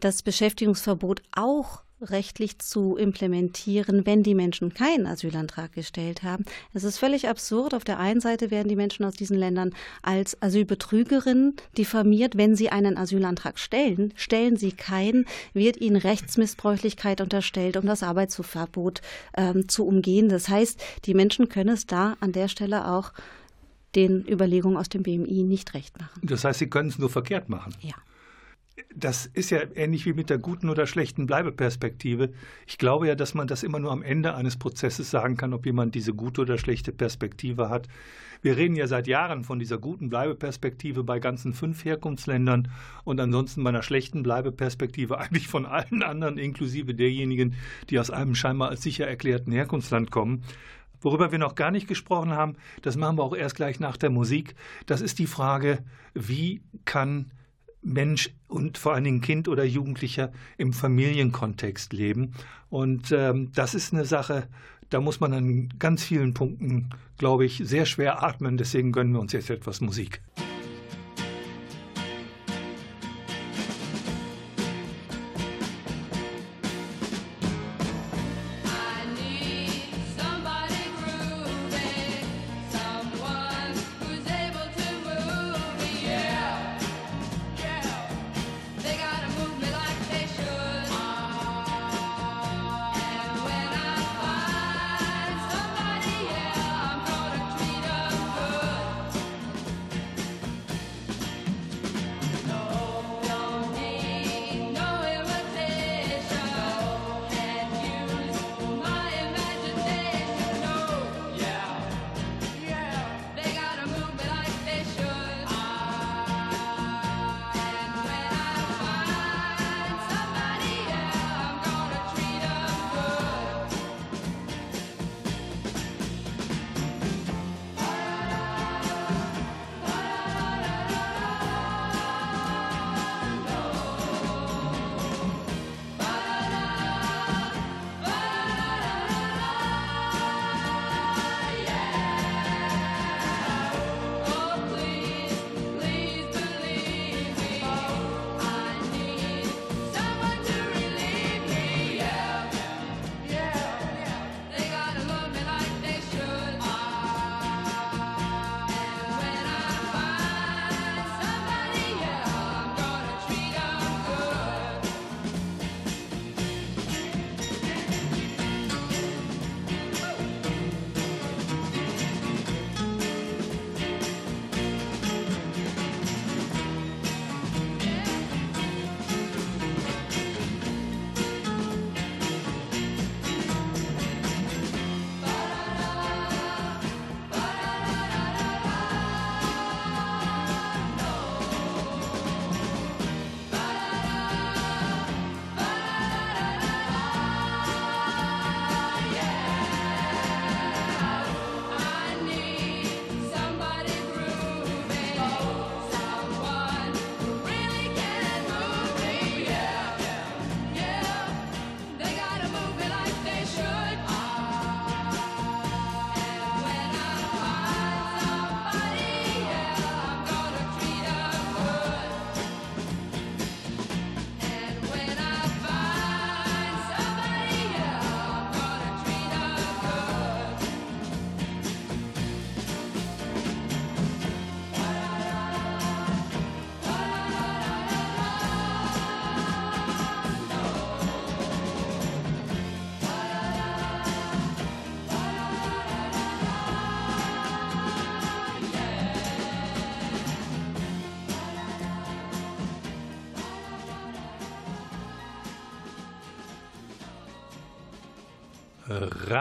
das 0.00 0.22
Beschäftigungsverbot 0.22 1.22
auch 1.32 1.82
rechtlich 2.00 2.58
zu 2.58 2.96
implementieren, 2.96 4.04
wenn 4.04 4.22
die 4.22 4.34
Menschen 4.34 4.74
keinen 4.74 5.06
Asylantrag 5.06 5.72
gestellt 5.72 6.22
haben. 6.22 6.44
Es 6.74 6.84
ist 6.84 6.98
völlig 6.98 7.28
absurd. 7.28 7.74
Auf 7.74 7.84
der 7.84 7.98
einen 7.98 8.20
Seite 8.20 8.50
werden 8.50 8.68
die 8.68 8.76
Menschen 8.76 9.04
aus 9.04 9.14
diesen 9.14 9.36
Ländern 9.36 9.72
als 10.02 10.40
Asylbetrügerinnen 10.42 11.54
diffamiert, 11.78 12.36
wenn 12.36 12.54
sie 12.54 12.68
einen 12.68 12.98
Asylantrag 12.98 13.58
stellen. 13.58 14.12
Stellen 14.14 14.56
sie 14.56 14.72
keinen, 14.72 15.24
wird 15.54 15.78
ihnen 15.78 15.96
Rechtsmissbräuchlichkeit 15.96 17.20
unterstellt, 17.20 17.76
um 17.76 17.86
das 17.86 18.02
Arbeitsverbot 18.02 19.00
ähm, 19.36 19.68
zu 19.68 19.86
umgehen. 19.86 20.28
Das 20.28 20.48
heißt, 20.48 20.80
die 21.06 21.14
Menschen 21.14 21.48
können 21.48 21.70
es 21.70 21.86
da 21.86 22.16
an 22.20 22.32
der 22.32 22.48
Stelle 22.48 22.88
auch 22.88 23.12
den 23.94 24.26
Überlegungen 24.28 24.76
aus 24.76 24.90
dem 24.90 25.02
BMI 25.02 25.44
nicht 25.44 25.72
recht 25.72 25.98
machen. 25.98 26.20
Das 26.22 26.44
heißt, 26.44 26.58
sie 26.58 26.68
können 26.68 26.90
es 26.90 26.98
nur 26.98 27.08
verkehrt 27.08 27.48
machen. 27.48 27.74
Ja 27.80 27.94
das 28.94 29.26
ist 29.26 29.50
ja 29.50 29.60
ähnlich 29.74 30.04
wie 30.06 30.12
mit 30.12 30.30
der 30.30 30.38
guten 30.38 30.68
oder 30.68 30.86
schlechten 30.86 31.26
Bleibeperspektive. 31.26 32.32
Ich 32.66 32.78
glaube 32.78 33.06
ja, 33.06 33.14
dass 33.14 33.34
man 33.34 33.46
das 33.46 33.62
immer 33.62 33.78
nur 33.78 33.90
am 33.90 34.02
Ende 34.02 34.34
eines 34.34 34.56
Prozesses 34.56 35.10
sagen 35.10 35.36
kann, 35.36 35.54
ob 35.54 35.64
jemand 35.66 35.94
diese 35.94 36.14
gute 36.14 36.42
oder 36.42 36.58
schlechte 36.58 36.92
Perspektive 36.92 37.70
hat. 37.70 37.88
Wir 38.42 38.56
reden 38.56 38.76
ja 38.76 38.86
seit 38.86 39.06
Jahren 39.06 39.44
von 39.44 39.58
dieser 39.58 39.78
guten 39.78 40.10
Bleibeperspektive 40.10 41.04
bei 41.04 41.20
ganzen 41.20 41.54
fünf 41.54 41.84
Herkunftsländern 41.84 42.68
und 43.04 43.18
ansonsten 43.18 43.64
bei 43.64 43.70
einer 43.70 43.82
schlechten 43.82 44.22
Bleibeperspektive 44.22 45.18
eigentlich 45.18 45.48
von 45.48 45.64
allen 45.64 46.02
anderen, 46.02 46.36
inklusive 46.36 46.94
derjenigen, 46.94 47.54
die 47.88 47.98
aus 47.98 48.10
einem 48.10 48.34
scheinbar 48.34 48.68
als 48.68 48.82
sicher 48.82 49.06
erklärten 49.06 49.52
Herkunftsland 49.52 50.10
kommen. 50.10 50.42
Worüber 51.00 51.32
wir 51.32 51.38
noch 51.38 51.54
gar 51.54 51.70
nicht 51.70 51.88
gesprochen 51.88 52.32
haben, 52.32 52.56
das 52.82 52.96
machen 52.96 53.18
wir 53.18 53.22
auch 53.22 53.36
erst 53.36 53.56
gleich 53.56 53.80
nach 53.80 53.96
der 53.96 54.10
Musik, 54.10 54.54
das 54.86 55.00
ist 55.00 55.18
die 55.18 55.26
Frage, 55.26 55.84
wie 56.14 56.62
kann 56.84 57.30
Mensch 57.82 58.30
und 58.48 58.78
vor 58.78 58.94
allen 58.94 59.04
Dingen 59.04 59.20
Kind 59.20 59.48
oder 59.48 59.64
Jugendlicher 59.64 60.32
im 60.58 60.72
Familienkontext 60.72 61.92
leben. 61.92 62.32
Und 62.68 63.12
ähm, 63.12 63.52
das 63.54 63.74
ist 63.74 63.92
eine 63.92 64.04
Sache, 64.04 64.48
da 64.90 65.00
muss 65.00 65.20
man 65.20 65.32
an 65.32 65.68
ganz 65.78 66.04
vielen 66.04 66.34
Punkten, 66.34 66.90
glaube 67.18 67.44
ich, 67.44 67.60
sehr 67.64 67.86
schwer 67.86 68.22
atmen. 68.22 68.56
Deswegen 68.56 68.92
gönnen 68.92 69.12
wir 69.12 69.20
uns 69.20 69.32
jetzt 69.32 69.50
etwas 69.50 69.80
Musik. 69.80 70.20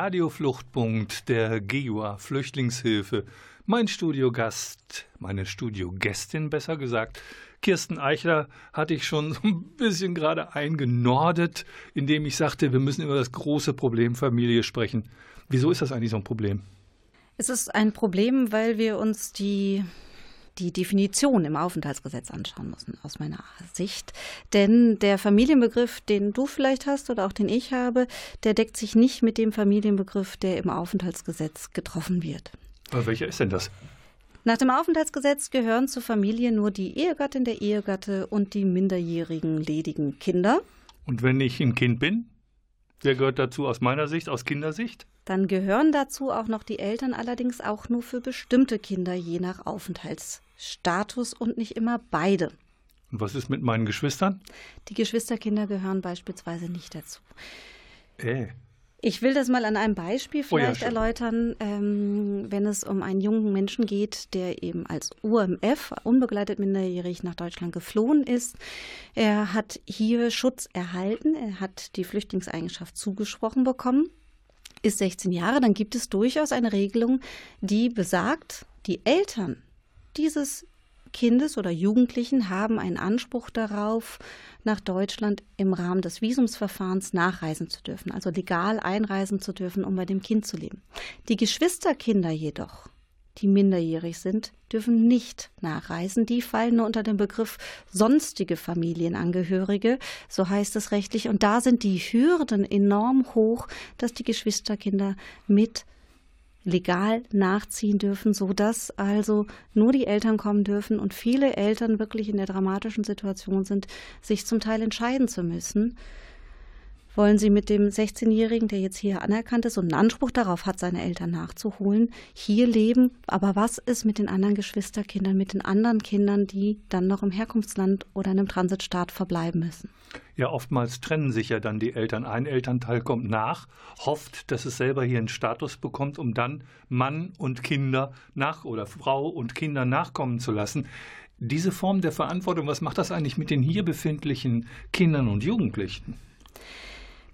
Radiofluchtpunkt 0.06 1.30
der 1.30 1.60
GEUA 1.60 2.18
Flüchtlingshilfe. 2.18 3.26
Mein 3.66 3.88
Studiogast, 3.88 5.08
meine 5.18 5.48
Studiogästin 5.48 6.52
besser 6.52 6.78
gesagt, 6.78 7.20
Kirsten 7.64 7.98
Eichler 7.98 8.48
hatte 8.72 8.94
ich 8.94 9.08
schon 9.08 9.34
so 9.34 9.40
ein 9.44 9.64
bisschen 9.78 10.14
gerade 10.14 10.54
eingenordet, 10.54 11.66
indem 11.96 12.28
ich 12.28 12.36
sagte, 12.36 12.72
wir 12.72 12.80
müssen 12.80 13.02
über 13.02 13.16
das 13.16 13.32
große 13.32 13.74
Problem 13.74 14.14
Familie 14.14 14.62
sprechen. 14.62 15.10
Wieso 15.50 15.72
ist 15.72 15.82
das 15.82 15.92
eigentlich 15.92 16.12
so 16.12 16.18
ein 16.18 16.24
Problem? 16.24 16.62
Es 17.38 17.50
ist 17.50 17.74
ein 17.74 17.92
Problem, 17.92 18.52
weil 18.52 18.78
wir 18.78 19.00
uns 19.00 19.34
die 19.34 19.84
die 20.58 20.72
Definition 20.72 21.46
im 21.46 21.56
Aufenthaltsgesetz 21.56 22.32
anschauen 22.32 22.70
müssen, 22.70 22.98
aus 23.04 23.20
meiner 23.20 23.44
Sicht. 23.74 24.14
Denn 24.54 25.00
der 25.00 25.18
Familienbegriff, 25.18 26.02
den 26.02 26.34
du 26.34 26.46
vielleicht 26.46 26.86
hast 26.86 27.10
oder 27.10 27.26
auch 27.26 27.34
den 27.34 27.50
ich 27.50 27.74
habe, 27.74 28.08
der 28.44 28.54
deckt 28.54 28.78
sich 28.78 28.96
nicht 28.96 29.22
mit 29.22 29.38
dem 29.38 29.52
Familienbegriff, 29.52 30.38
der 30.38 30.58
im 30.58 30.70
Aufenthaltsgesetz 30.70 31.72
getroffen 31.72 32.24
wird. 32.24 32.52
Aber 32.92 33.06
welcher 33.06 33.28
ist 33.28 33.40
denn 33.40 33.50
das? 33.50 33.70
Nach 34.44 34.58
dem 34.58 34.70
Aufenthaltsgesetz 34.70 35.50
gehören 35.50 35.88
zur 35.88 36.04
Familie 36.04 36.52
nur 36.52 36.70
die 36.70 36.98
Ehegattin, 37.00 37.46
der 37.46 37.62
Ehegatte 37.62 38.28
und 38.28 38.54
die 38.54 38.64
minderjährigen 38.64 39.58
ledigen 39.58 40.20
Kinder. 40.20 40.62
Und 41.08 41.24
wenn 41.24 41.40
ich 41.42 41.60
ein 41.60 41.74
Kind 41.74 42.00
bin? 42.00 42.30
Wer 43.02 43.16
gehört 43.16 43.40
dazu 43.40 43.68
aus 43.68 43.82
meiner 43.82 44.08
Sicht, 44.08 44.30
aus 44.30 44.46
Kindersicht? 44.46 45.08
Dann 45.26 45.48
gehören 45.48 45.92
dazu 45.92 46.30
auch 46.30 46.48
noch 46.48 46.62
die 46.62 46.78
Eltern, 46.78 47.14
allerdings 47.14 47.60
auch 47.60 47.90
nur 47.90 48.04
für 48.04 48.22
bestimmte 48.22 48.78
Kinder, 48.78 49.16
je 49.16 49.40
nach 49.40 49.66
Aufenthaltsstatus 50.56 51.34
und 51.34 51.58
nicht 51.58 51.76
immer 51.76 52.00
beide. 52.12 52.52
Und 53.12 53.22
was 53.22 53.36
ist 53.36 53.50
mit 53.50 53.62
meinen 53.62 53.86
Geschwistern? 53.86 54.42
Die 54.90 54.94
Geschwisterkinder 54.94 55.68
gehören 55.68 56.02
beispielsweise 56.02 56.70
nicht 56.70 56.96
dazu. 56.96 57.22
Äh. 58.18 58.48
Ich 59.02 59.22
will 59.22 59.36
das 59.36 59.50
mal 59.50 59.66
an 59.66 59.78
einem 59.78 59.94
Beispiel 59.94 60.44
vielleicht 60.44 60.82
oh 60.82 60.86
ja, 60.86 60.88
erläutern, 60.88 61.56
ähm, 61.60 62.48
wenn 62.50 62.66
es 62.66 62.84
um 62.84 63.04
einen 63.04 63.22
jungen 63.22 63.54
Menschen 63.54 63.86
geht, 63.86 64.34
der 64.34 64.64
eben 64.64 64.88
als 64.88 65.12
UMF, 65.22 65.94
unbegleitet 66.04 66.58
minderjährig, 66.58 67.22
nach 67.22 67.36
Deutschland 67.36 67.72
geflohen 67.72 68.24
ist. 68.24 68.56
Er 69.14 69.54
hat 69.54 69.80
hier 69.86 70.32
Schutz 70.32 70.68
erhalten, 70.74 71.36
er 71.36 71.60
hat 71.60 71.96
die 71.98 72.04
Flüchtlingseigenschaft 72.04 72.98
zugesprochen 72.98 73.64
bekommen, 73.64 74.10
ist 74.82 74.98
16 74.98 75.32
Jahre, 75.32 75.62
dann 75.62 75.76
gibt 75.76 75.94
es 75.94 76.10
durchaus 76.10 76.52
eine 76.52 76.74
Regelung, 76.74 77.20
die 77.62 77.90
besagt, 77.90 78.66
die 78.88 79.06
Eltern 79.06 79.62
dieses 80.18 80.66
Kindes 81.16 81.58
oder 81.58 81.70
Jugendlichen 81.70 82.50
haben 82.50 82.78
einen 82.78 82.98
Anspruch 82.98 83.50
darauf, 83.50 84.20
nach 84.66 84.82
Deutschland 84.82 85.44
im 85.56 85.72
Rahmen 85.72 86.02
des 86.02 86.22
Visumsverfahrens 86.22 87.14
nachreisen 87.14 87.70
zu 87.70 87.82
dürfen, 87.84 88.12
also 88.12 88.32
legal 88.32 88.82
einreisen 88.82 89.40
zu 89.40 89.54
dürfen, 89.54 89.86
um 89.86 89.96
bei 89.96 90.06
dem 90.06 90.22
Kind 90.22 90.46
zu 90.46 90.58
leben. 90.58 90.82
Die 91.30 91.38
Geschwisterkinder 91.38 92.32
jedoch, 92.32 92.90
die 93.38 93.48
minderjährig 93.48 94.18
sind, 94.18 94.52
dürfen 94.72 95.08
nicht 95.08 95.52
nachreisen. 95.62 96.26
Die 96.26 96.42
fallen 96.42 96.78
nur 96.78 96.86
unter 96.86 97.04
den 97.04 97.16
Begriff 97.18 97.58
sonstige 97.92 98.58
Familienangehörige, 98.58 100.00
so 100.28 100.50
heißt 100.50 100.76
es 100.76 100.92
rechtlich. 100.92 101.30
Und 101.30 101.44
da 101.44 101.62
sind 101.62 101.84
die 101.84 101.98
Hürden 101.98 102.70
enorm 102.70 103.26
hoch, 103.36 103.68
dass 103.98 104.14
die 104.14 104.24
Geschwisterkinder 104.24 105.16
mit 105.48 105.86
legal 106.66 107.24
nachziehen 107.32 108.00
dürfen, 108.00 108.34
so 108.34 108.52
dass 108.52 108.92
also 108.92 109.46
nur 109.74 109.92
die 109.92 110.08
Eltern 110.08 110.38
kommen 110.38 110.64
dürfen 110.64 111.00
und 111.00 111.14
viele 111.14 111.56
Eltern 111.56 112.00
wirklich 112.00 112.28
in 112.28 112.38
der 112.38 112.48
dramatischen 112.48 113.04
Situation 113.04 113.64
sind, 113.64 113.88
sich 114.22 114.46
zum 114.46 114.60
Teil 114.60 114.82
entscheiden 114.82 115.28
zu 115.28 115.44
müssen. 115.44 115.96
Wollen 117.16 117.38
Sie 117.38 117.50
mit 117.50 117.70
dem 117.70 117.88
16-Jährigen, 117.88 118.68
der 118.68 118.82
jetzt 118.82 118.98
hier 118.98 119.22
anerkannt 119.22 119.64
ist 119.66 119.78
und 119.78 119.86
einen 119.86 120.02
Anspruch 120.02 120.32
darauf 120.32 120.66
hat, 120.66 120.80
seine 120.80 121.02
Eltern 121.02 121.32
nachzuholen, 121.32 122.10
hier 122.34 122.68
leben? 122.68 123.12
Aber 123.26 123.56
was 123.56 123.78
ist 123.78 124.04
mit 124.04 124.18
den 124.18 124.28
anderen 124.28 124.54
Geschwisterkindern, 124.54 125.38
mit 125.38 125.54
den 125.54 125.62
anderen 125.62 126.04
Kindern, 126.04 126.46
die 126.46 126.78
dann 126.90 127.08
noch 127.08 127.24
im 127.24 127.32
Herkunftsland 127.32 128.06
oder 128.14 128.32
in 128.32 128.40
einem 128.40 128.50
Transitstaat 128.50 129.14
verbleiben 129.14 129.62
müssen? 129.62 129.90
Ja, 130.36 130.50
oftmals 130.50 131.02
trennen 131.02 131.32
sich 131.32 131.50
ja 131.50 131.60
dann 131.60 131.80
die 131.80 131.94
Eltern. 131.94 132.26
Ein 132.26 132.46
Elternteil 132.46 133.02
kommt 133.02 133.30
nach, 133.30 133.68
hofft, 134.00 134.52
dass 134.52 134.66
es 134.66 134.78
selber 134.78 135.04
hier 135.04 135.20
einen 135.20 135.28
Status 135.28 135.78
bekommt, 135.78 136.20
um 136.20 136.34
dann 136.34 136.64
Mann 136.90 137.34
und 137.38 137.64
Kinder 137.64 138.14
nach 138.34 138.66
oder 138.66 138.86
Frau 138.86 139.28
und 139.28 139.56
Kinder 139.56 139.86
nachkommen 139.86 140.40
zu 140.40 140.52
lassen. 140.52 140.88
Diese 141.38 141.72
Form 141.72 142.02
der 142.02 142.12
Verantwortung, 142.12 142.68
was 142.68 142.82
macht 142.82 142.98
das 142.98 143.12
eigentlich 143.12 143.38
mit 143.38 143.50
den 143.50 143.62
hier 143.62 143.84
befindlichen 143.84 144.68
Kindern 144.94 145.28
und 145.28 145.44
Jugendlichen? 145.44 146.16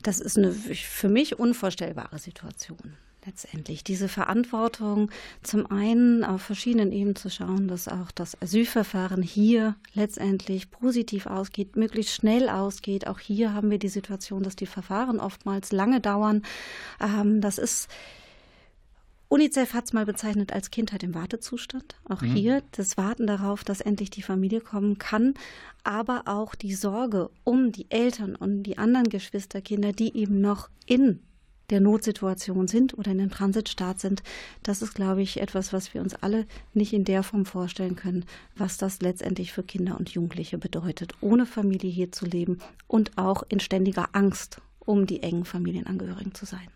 Das 0.02 0.20
ist 0.20 0.38
eine 0.38 0.52
für 0.52 1.10
mich 1.10 1.38
unvorstellbare 1.38 2.17
Situation 2.17 2.98
letztendlich 3.26 3.84
diese 3.84 4.08
Verantwortung 4.08 5.12
zum 5.44 5.70
einen 5.70 6.24
auf 6.24 6.42
verschiedenen 6.42 6.92
Ebenen 6.92 7.16
zu 7.16 7.30
schauen, 7.30 7.68
dass 7.68 7.88
auch 7.88 8.12
das 8.12 8.42
Asylverfahren 8.42 9.22
hier 9.22 9.76
letztendlich 9.94 10.72
positiv 10.72 11.28
ausgeht, 11.28 11.76
möglichst 11.76 12.14
schnell 12.14 12.50
ausgeht. 12.50 13.08
Auch 13.08 13.20
hier 13.20 13.54
haben 13.54 13.70
wir 13.70 13.80
die 13.80 13.90
Situation, 13.90 14.44
dass 14.44 14.56
die 14.56 14.66
Verfahren 14.66 15.20
oftmals 15.20 15.72
lange 15.72 16.02
dauern. 16.02 16.44
Ähm, 17.00 17.42
das 17.42 17.58
ist 17.58 17.90
UNICEF 19.32 19.74
hat 19.74 19.86
es 19.86 19.94
mal 19.94 20.06
bezeichnet 20.06 20.52
als 20.52 20.72
Kindheit 20.72 21.04
im 21.04 21.16
Wartezustand. 21.16 21.96
Auch 22.04 22.22
mhm. 22.22 22.34
hier 22.34 22.64
das 22.72 22.98
Warten 22.98 23.28
darauf, 23.28 23.64
dass 23.64 23.80
endlich 23.80 24.10
die 24.10 24.24
Familie 24.24 24.60
kommen 24.60 24.98
kann, 24.98 25.36
aber 25.86 26.24
auch 26.26 26.54
die 26.54 26.74
Sorge 26.74 27.30
um 27.46 27.72
die 27.72 27.90
Eltern 27.90 28.36
und 28.36 28.64
die 28.64 28.78
anderen 28.78 29.08
Geschwisterkinder, 29.08 29.94
die 29.94 30.18
eben 30.18 30.42
noch 30.42 30.70
in 30.86 31.22
der 31.72 31.82
Notsituation 31.82 32.68
sind 32.68 32.98
oder 32.98 33.12
in 33.12 33.20
einem 33.20 33.32
Transitstaat 33.32 34.00
sind, 34.00 34.22
das 34.62 34.82
ist, 34.82 34.94
glaube 34.94 35.22
ich, 35.22 35.42
etwas, 35.42 35.74
was 35.74 35.94
wir 35.94 36.02
uns 36.02 36.14
alle 36.16 36.46
nicht 36.74 36.94
in 36.94 37.06
der 37.06 37.24
Form 37.24 37.46
vorstellen 37.46 37.96
können, 37.96 38.26
was 38.56 38.78
das 38.78 39.02
letztendlich 39.02 39.52
für 39.52 39.64
Kinder 39.64 39.98
und 39.98 40.10
Jugendliche 40.10 40.58
bedeutet, 40.58 41.14
ohne 41.22 41.46
Familie 41.46 41.90
hier 41.90 42.12
zu 42.12 42.26
leben 42.26 42.60
und 42.88 43.18
auch 43.18 43.44
in 43.50 43.60
ständiger 43.60 44.10
Angst 44.14 44.62
um 44.86 45.06
die 45.06 45.24
engen 45.24 45.46
Familienangehörigen 45.46 46.34
zu 46.34 46.46
sein. 46.46 46.68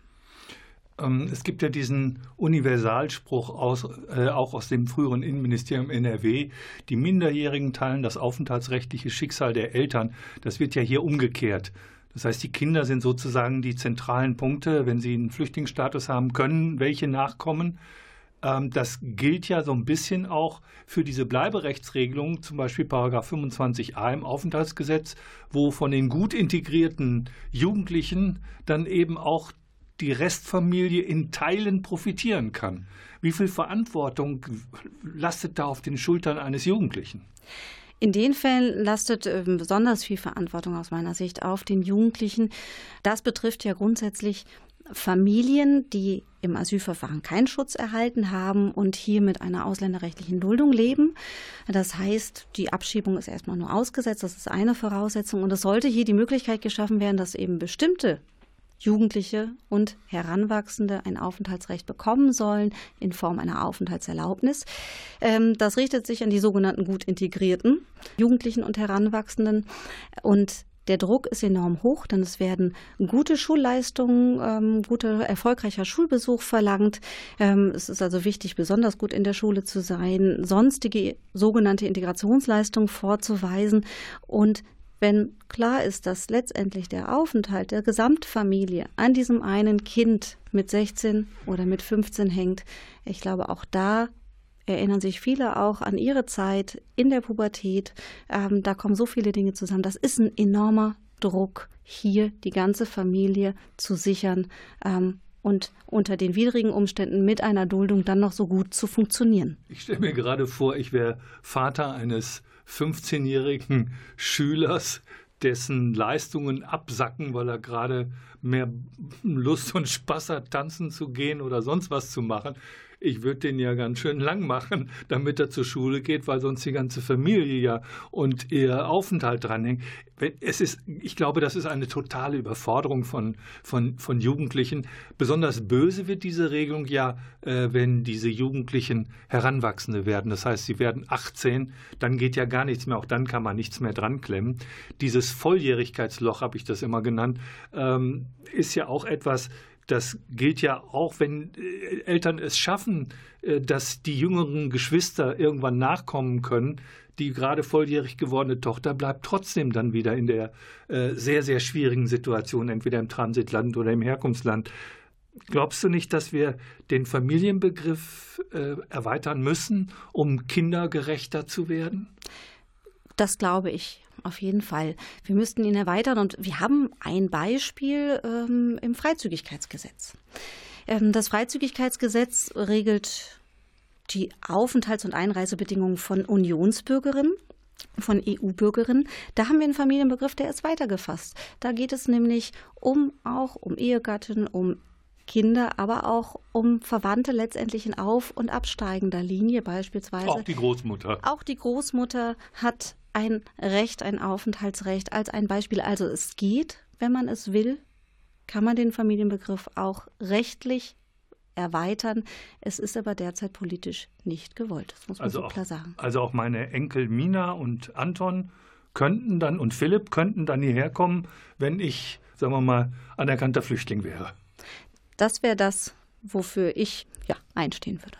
Ähm, 0.98 1.28
es 1.30 1.44
gibt 1.44 1.62
ja 1.62 1.68
diesen 1.68 2.20
Universalspruch 2.36 3.50
aus, 3.50 3.86
äh, 4.08 4.28
auch 4.28 4.54
aus 4.54 4.68
dem 4.68 4.86
früheren 4.86 5.22
Innenministerium 5.22 5.90
NRW, 5.90 6.50
die 6.88 6.96
Minderjährigen 6.96 7.72
teilen 7.72 8.02
das 8.02 8.16
aufenthaltsrechtliche 8.16 9.10
Schicksal 9.10 9.52
der 9.52 9.74
Eltern. 9.74 10.14
Das 10.40 10.60
wird 10.60 10.74
ja 10.74 10.82
hier 10.82 11.02
umgekehrt. 11.02 11.72
Das 12.16 12.24
heißt, 12.24 12.42
die 12.42 12.50
Kinder 12.50 12.86
sind 12.86 13.02
sozusagen 13.02 13.60
die 13.60 13.76
zentralen 13.76 14.38
Punkte, 14.38 14.86
wenn 14.86 15.00
sie 15.00 15.12
einen 15.12 15.30
Flüchtlingsstatus 15.30 16.08
haben 16.08 16.32
können, 16.32 16.80
welche 16.80 17.08
nachkommen. 17.08 17.78
Ähm, 18.42 18.70
das 18.70 19.00
gilt 19.02 19.50
ja 19.50 19.62
so 19.62 19.72
ein 19.72 19.84
bisschen 19.84 20.24
auch 20.24 20.62
für 20.86 21.04
diese 21.04 21.26
Bleiberechtsregelung, 21.26 22.40
zum 22.40 22.56
Beispiel 22.56 22.86
Paragraph 22.86 23.30
25a 23.30 24.14
im 24.14 24.24
Aufenthaltsgesetz, 24.24 25.14
wo 25.50 25.70
von 25.70 25.90
den 25.90 26.08
gut 26.08 26.32
integrierten 26.32 27.28
Jugendlichen 27.52 28.38
dann 28.64 28.86
eben 28.86 29.18
auch 29.18 29.52
die 30.00 30.12
Restfamilie 30.12 31.02
in 31.02 31.32
Teilen 31.32 31.82
profitieren 31.82 32.52
kann. 32.52 32.86
Wie 33.20 33.32
viel 33.32 33.48
Verantwortung 33.48 34.46
lastet 35.02 35.58
da 35.58 35.66
auf 35.66 35.82
den 35.82 35.98
Schultern 35.98 36.38
eines 36.38 36.64
Jugendlichen? 36.64 37.26
In 37.98 38.12
den 38.12 38.34
Fällen 38.34 38.84
lastet 38.84 39.26
ähm, 39.26 39.56
besonders 39.56 40.04
viel 40.04 40.18
Verantwortung 40.18 40.76
aus 40.76 40.90
meiner 40.90 41.14
Sicht 41.14 41.42
auf 41.42 41.64
den 41.64 41.82
Jugendlichen. 41.82 42.50
Das 43.02 43.22
betrifft 43.22 43.64
ja 43.64 43.72
grundsätzlich 43.72 44.44
Familien, 44.92 45.88
die 45.90 46.22
im 46.42 46.56
Asylverfahren 46.56 47.22
keinen 47.22 47.46
Schutz 47.46 47.74
erhalten 47.74 48.30
haben 48.30 48.70
und 48.70 48.94
hier 48.94 49.20
mit 49.20 49.40
einer 49.40 49.66
ausländerrechtlichen 49.66 50.38
Duldung 50.40 50.72
leben. 50.72 51.14
Das 51.66 51.98
heißt, 51.98 52.46
die 52.56 52.72
Abschiebung 52.72 53.18
ist 53.18 53.28
erstmal 53.28 53.56
nur 53.56 53.72
ausgesetzt, 53.72 54.22
das 54.22 54.36
ist 54.36 54.48
eine 54.48 54.74
Voraussetzung. 54.74 55.42
Und 55.42 55.52
es 55.52 55.62
sollte 55.62 55.88
hier 55.88 56.04
die 56.04 56.12
Möglichkeit 56.12 56.62
geschaffen 56.62 57.00
werden, 57.00 57.16
dass 57.16 57.34
eben 57.34 57.58
bestimmte 57.58 58.20
Jugendliche 58.78 59.50
und 59.68 59.96
Heranwachsende 60.06 61.02
ein 61.04 61.16
Aufenthaltsrecht 61.16 61.86
bekommen 61.86 62.32
sollen 62.32 62.74
in 63.00 63.12
Form 63.12 63.38
einer 63.38 63.64
Aufenthaltserlaubnis. 63.64 64.64
Ähm, 65.20 65.56
das 65.58 65.76
richtet 65.76 66.06
sich 66.06 66.22
an 66.22 66.30
die 66.30 66.38
sogenannten 66.38 66.84
gut 66.84 67.04
integrierten 67.04 67.86
Jugendlichen 68.18 68.62
und 68.62 68.78
Heranwachsenden 68.78 69.66
und 70.22 70.66
der 70.88 70.98
Druck 70.98 71.26
ist 71.26 71.42
enorm 71.42 71.82
hoch, 71.82 72.06
denn 72.06 72.22
es 72.22 72.38
werden 72.38 72.74
gute 73.04 73.36
Schulleistungen, 73.36 74.40
ähm, 74.40 74.82
guter, 74.82 75.20
erfolgreicher 75.20 75.84
Schulbesuch 75.84 76.42
verlangt. 76.42 77.00
Ähm, 77.40 77.72
es 77.74 77.88
ist 77.88 78.02
also 78.02 78.24
wichtig, 78.24 78.54
besonders 78.54 78.96
gut 78.96 79.12
in 79.12 79.24
der 79.24 79.32
Schule 79.32 79.64
zu 79.64 79.80
sein, 79.80 80.44
sonstige 80.44 81.16
sogenannte 81.34 81.86
Integrationsleistungen 81.86 82.88
vorzuweisen 82.88 83.84
und 84.28 84.62
wenn 85.00 85.36
klar 85.48 85.84
ist, 85.84 86.06
dass 86.06 86.30
letztendlich 86.30 86.88
der 86.88 87.16
Aufenthalt 87.16 87.70
der 87.70 87.82
Gesamtfamilie 87.82 88.86
an 88.96 89.14
diesem 89.14 89.42
einen 89.42 89.84
Kind 89.84 90.38
mit 90.52 90.70
16 90.70 91.28
oder 91.46 91.66
mit 91.66 91.82
15 91.82 92.30
hängt, 92.30 92.64
ich 93.04 93.20
glaube, 93.20 93.48
auch 93.48 93.64
da 93.64 94.08
erinnern 94.66 95.00
sich 95.00 95.20
viele 95.20 95.58
auch 95.58 95.80
an 95.80 95.96
ihre 95.96 96.26
Zeit 96.26 96.82
in 96.96 97.10
der 97.10 97.20
Pubertät. 97.20 97.94
Ähm, 98.28 98.62
da 98.62 98.74
kommen 98.74 98.96
so 98.96 99.06
viele 99.06 99.32
Dinge 99.32 99.52
zusammen. 99.52 99.82
Das 99.82 99.94
ist 99.96 100.18
ein 100.18 100.36
enormer 100.36 100.96
Druck, 101.20 101.68
hier 101.84 102.30
die 102.42 102.50
ganze 102.50 102.84
Familie 102.84 103.54
zu 103.76 103.94
sichern, 103.94 104.48
ähm, 104.84 105.20
und 105.46 105.70
unter 105.86 106.16
den 106.16 106.34
widrigen 106.34 106.72
Umständen 106.72 107.24
mit 107.24 107.40
einer 107.40 107.66
Duldung 107.66 108.04
dann 108.04 108.18
noch 108.18 108.32
so 108.32 108.48
gut 108.48 108.74
zu 108.74 108.88
funktionieren. 108.88 109.58
Ich 109.68 109.82
stelle 109.82 110.00
mir 110.00 110.12
gerade 110.12 110.48
vor, 110.48 110.74
ich 110.74 110.92
wäre 110.92 111.20
Vater 111.40 111.92
eines 111.92 112.42
15-jährigen 112.68 113.92
Schülers, 114.16 115.02
dessen 115.42 115.94
Leistungen 115.94 116.62
absacken, 116.62 117.34
weil 117.34 117.48
er 117.48 117.58
gerade 117.58 118.10
mehr 118.42 118.72
Lust 119.22 119.74
und 119.74 119.88
Spaß 119.88 120.30
hat, 120.30 120.50
tanzen 120.50 120.90
zu 120.90 121.10
gehen 121.10 121.40
oder 121.40 121.62
sonst 121.62 121.90
was 121.90 122.10
zu 122.10 122.22
machen 122.22 122.56
ich 123.00 123.22
würde 123.22 123.40
den 123.40 123.58
ja 123.58 123.74
ganz 123.74 123.98
schön 123.98 124.20
lang 124.20 124.46
machen, 124.46 124.90
damit 125.08 125.38
er 125.40 125.50
zur 125.50 125.64
Schule 125.64 126.00
geht, 126.00 126.26
weil 126.26 126.40
sonst 126.40 126.64
die 126.64 126.72
ganze 126.72 127.00
Familie 127.00 127.60
ja 127.60 127.82
und 128.10 128.50
ihr 128.52 128.88
Aufenthalt 128.88 129.44
dranhängt. 129.44 129.82
Es 130.40 130.62
ist, 130.62 130.80
ich 130.86 131.14
glaube, 131.14 131.42
das 131.42 131.56
ist 131.56 131.66
eine 131.66 131.88
totale 131.88 132.38
Überforderung 132.38 133.04
von, 133.04 133.36
von, 133.62 133.98
von 133.98 134.20
Jugendlichen. 134.20 134.86
Besonders 135.18 135.68
böse 135.68 136.08
wird 136.08 136.22
diese 136.22 136.50
Regelung 136.50 136.86
ja, 136.86 137.18
äh, 137.42 137.68
wenn 137.72 138.02
diese 138.02 138.30
Jugendlichen 138.30 139.08
Heranwachsende 139.28 140.06
werden. 140.06 140.30
Das 140.30 140.46
heißt, 140.46 140.64
sie 140.64 140.78
werden 140.78 141.04
18, 141.08 141.74
dann 141.98 142.16
geht 142.16 142.34
ja 142.34 142.46
gar 142.46 142.64
nichts 142.64 142.86
mehr, 142.86 142.96
auch 142.96 143.04
dann 143.04 143.26
kann 143.26 143.42
man 143.42 143.56
nichts 143.56 143.80
mehr 143.80 143.92
dran 143.92 144.22
klemmen. 144.22 144.56
Dieses 145.02 145.30
Volljährigkeitsloch, 145.32 146.40
habe 146.40 146.56
ich 146.56 146.64
das 146.64 146.80
immer 146.80 147.02
genannt, 147.02 147.38
ähm, 147.74 148.26
ist 148.54 148.74
ja 148.74 148.88
auch 148.88 149.04
etwas, 149.04 149.50
das 149.86 150.18
gilt 150.30 150.60
ja 150.62 150.82
auch, 150.82 151.14
wenn 151.18 151.52
äh, 151.54 152.00
Eltern 152.04 152.38
es 152.38 152.58
schaffen, 152.58 153.08
äh, 153.42 153.60
dass 153.60 154.02
die 154.02 154.18
jüngeren 154.18 154.70
Geschwister 154.70 155.38
irgendwann 155.38 155.78
nachkommen 155.78 156.42
können. 156.42 156.80
Die 157.18 157.32
gerade 157.32 157.62
volljährig 157.62 158.18
gewordene 158.18 158.60
Tochter 158.60 158.92
bleibt 158.92 159.24
trotzdem 159.24 159.72
dann 159.72 159.94
wieder 159.94 160.14
in 160.16 160.26
der 160.26 160.52
äh, 160.88 161.14
sehr, 161.14 161.42
sehr 161.42 161.60
schwierigen 161.60 162.06
Situation, 162.06 162.68
entweder 162.68 162.98
im 162.98 163.08
Transitland 163.08 163.76
oder 163.76 163.92
im 163.92 164.02
Herkunftsland. 164.02 164.70
Glaubst 165.46 165.82
du 165.82 165.88
nicht, 165.88 166.12
dass 166.12 166.32
wir 166.32 166.56
den 166.90 167.04
Familienbegriff 167.04 168.40
erweitern 168.88 169.42
müssen, 169.42 169.92
um 170.12 170.46
kindergerechter 170.46 171.46
zu 171.46 171.68
werden? 171.68 172.08
Das 173.16 173.36
glaube 173.36 173.70
ich 173.70 174.05
auf 174.26 174.40
jeden 174.42 174.62
Fall. 174.62 174.96
Wir 175.24 175.34
müssten 175.34 175.64
ihn 175.64 175.74
erweitern 175.74 176.18
und 176.18 176.36
wir 176.38 176.60
haben 176.60 176.90
ein 177.00 177.30
Beispiel 177.30 178.20
ähm, 178.24 178.78
im 178.82 178.94
Freizügigkeitsgesetz. 178.94 180.14
Ähm, 180.86 181.12
das 181.12 181.28
Freizügigkeitsgesetz 181.28 182.52
regelt 182.54 183.40
die 184.10 184.30
Aufenthalts- 184.46 185.04
und 185.04 185.14
Einreisebedingungen 185.14 185.96
von 185.96 186.24
Unionsbürgerinnen 186.24 187.32
von 187.98 188.22
EU-Bürgerinnen. 188.26 189.08
Da 189.34 189.48
haben 189.48 189.58
wir 189.58 189.64
einen 189.64 189.74
Familienbegriff, 189.74 190.34
der 190.34 190.48
ist 190.48 190.64
weitergefasst. 190.64 191.34
Da 191.60 191.72
geht 191.72 191.92
es 191.92 192.08
nämlich 192.08 192.52
um 192.74 193.12
auch 193.24 193.56
um 193.56 193.76
Ehegatten, 193.76 194.46
um 194.46 194.78
Kinder, 195.26 195.78
aber 195.78 196.06
auch 196.06 196.36
um 196.52 196.80
Verwandte 196.80 197.32
letztendlich 197.32 197.86
in 197.86 197.94
auf- 197.94 198.30
und 198.30 198.48
absteigender 198.48 199.22
Linie 199.22 199.60
beispielsweise. 199.60 200.28
Auch 200.28 200.42
die 200.42 200.54
Großmutter. 200.54 201.18
Auch 201.22 201.42
die 201.42 201.56
Großmutter 201.56 202.36
hat 202.54 202.94
ein 203.16 203.42
Recht, 203.58 204.02
ein 204.02 204.18
Aufenthaltsrecht 204.18 205.14
als 205.14 205.30
ein 205.30 205.48
Beispiel. 205.48 205.80
Also 205.80 206.04
es 206.04 206.36
geht, 206.36 206.84
wenn 206.98 207.12
man 207.12 207.28
es 207.28 207.52
will, 207.52 207.78
kann 208.46 208.62
man 208.62 208.76
den 208.76 208.92
Familienbegriff 208.92 209.70
auch 209.74 210.06
rechtlich 210.20 210.96
erweitern. 211.54 212.24
Es 212.60 212.78
ist 212.78 212.94
aber 212.94 213.14
derzeit 213.14 213.54
politisch 213.54 214.08
nicht 214.24 214.54
gewollt. 214.54 214.92
Das 214.92 215.08
muss 215.08 215.18
man 215.18 215.24
also 215.24 215.40
so 215.40 215.48
klar 215.48 215.64
sagen. 215.64 215.94
Also 215.96 216.20
auch 216.20 216.34
meine 216.34 216.70
Enkel 216.72 217.08
Mina 217.08 217.52
und 217.52 217.96
Anton 217.96 218.50
könnten 218.92 219.40
dann 219.40 219.58
und 219.58 219.72
Philipp 219.72 220.10
könnten 220.10 220.44
dann 220.44 220.60
hierher 220.60 220.90
kommen, 220.90 221.26
wenn 221.56 221.80
ich, 221.80 222.20
sagen 222.36 222.52
wir 222.52 222.60
mal, 222.60 222.92
anerkannter 223.16 223.62
Flüchtling 223.62 224.04
wäre. 224.04 224.32
Das 225.16 225.42
wäre 225.42 225.56
das, 225.56 225.94
wofür 226.22 226.76
ich 226.76 227.06
ja 227.26 227.36
einstehen 227.54 227.98
würde. 228.02 228.18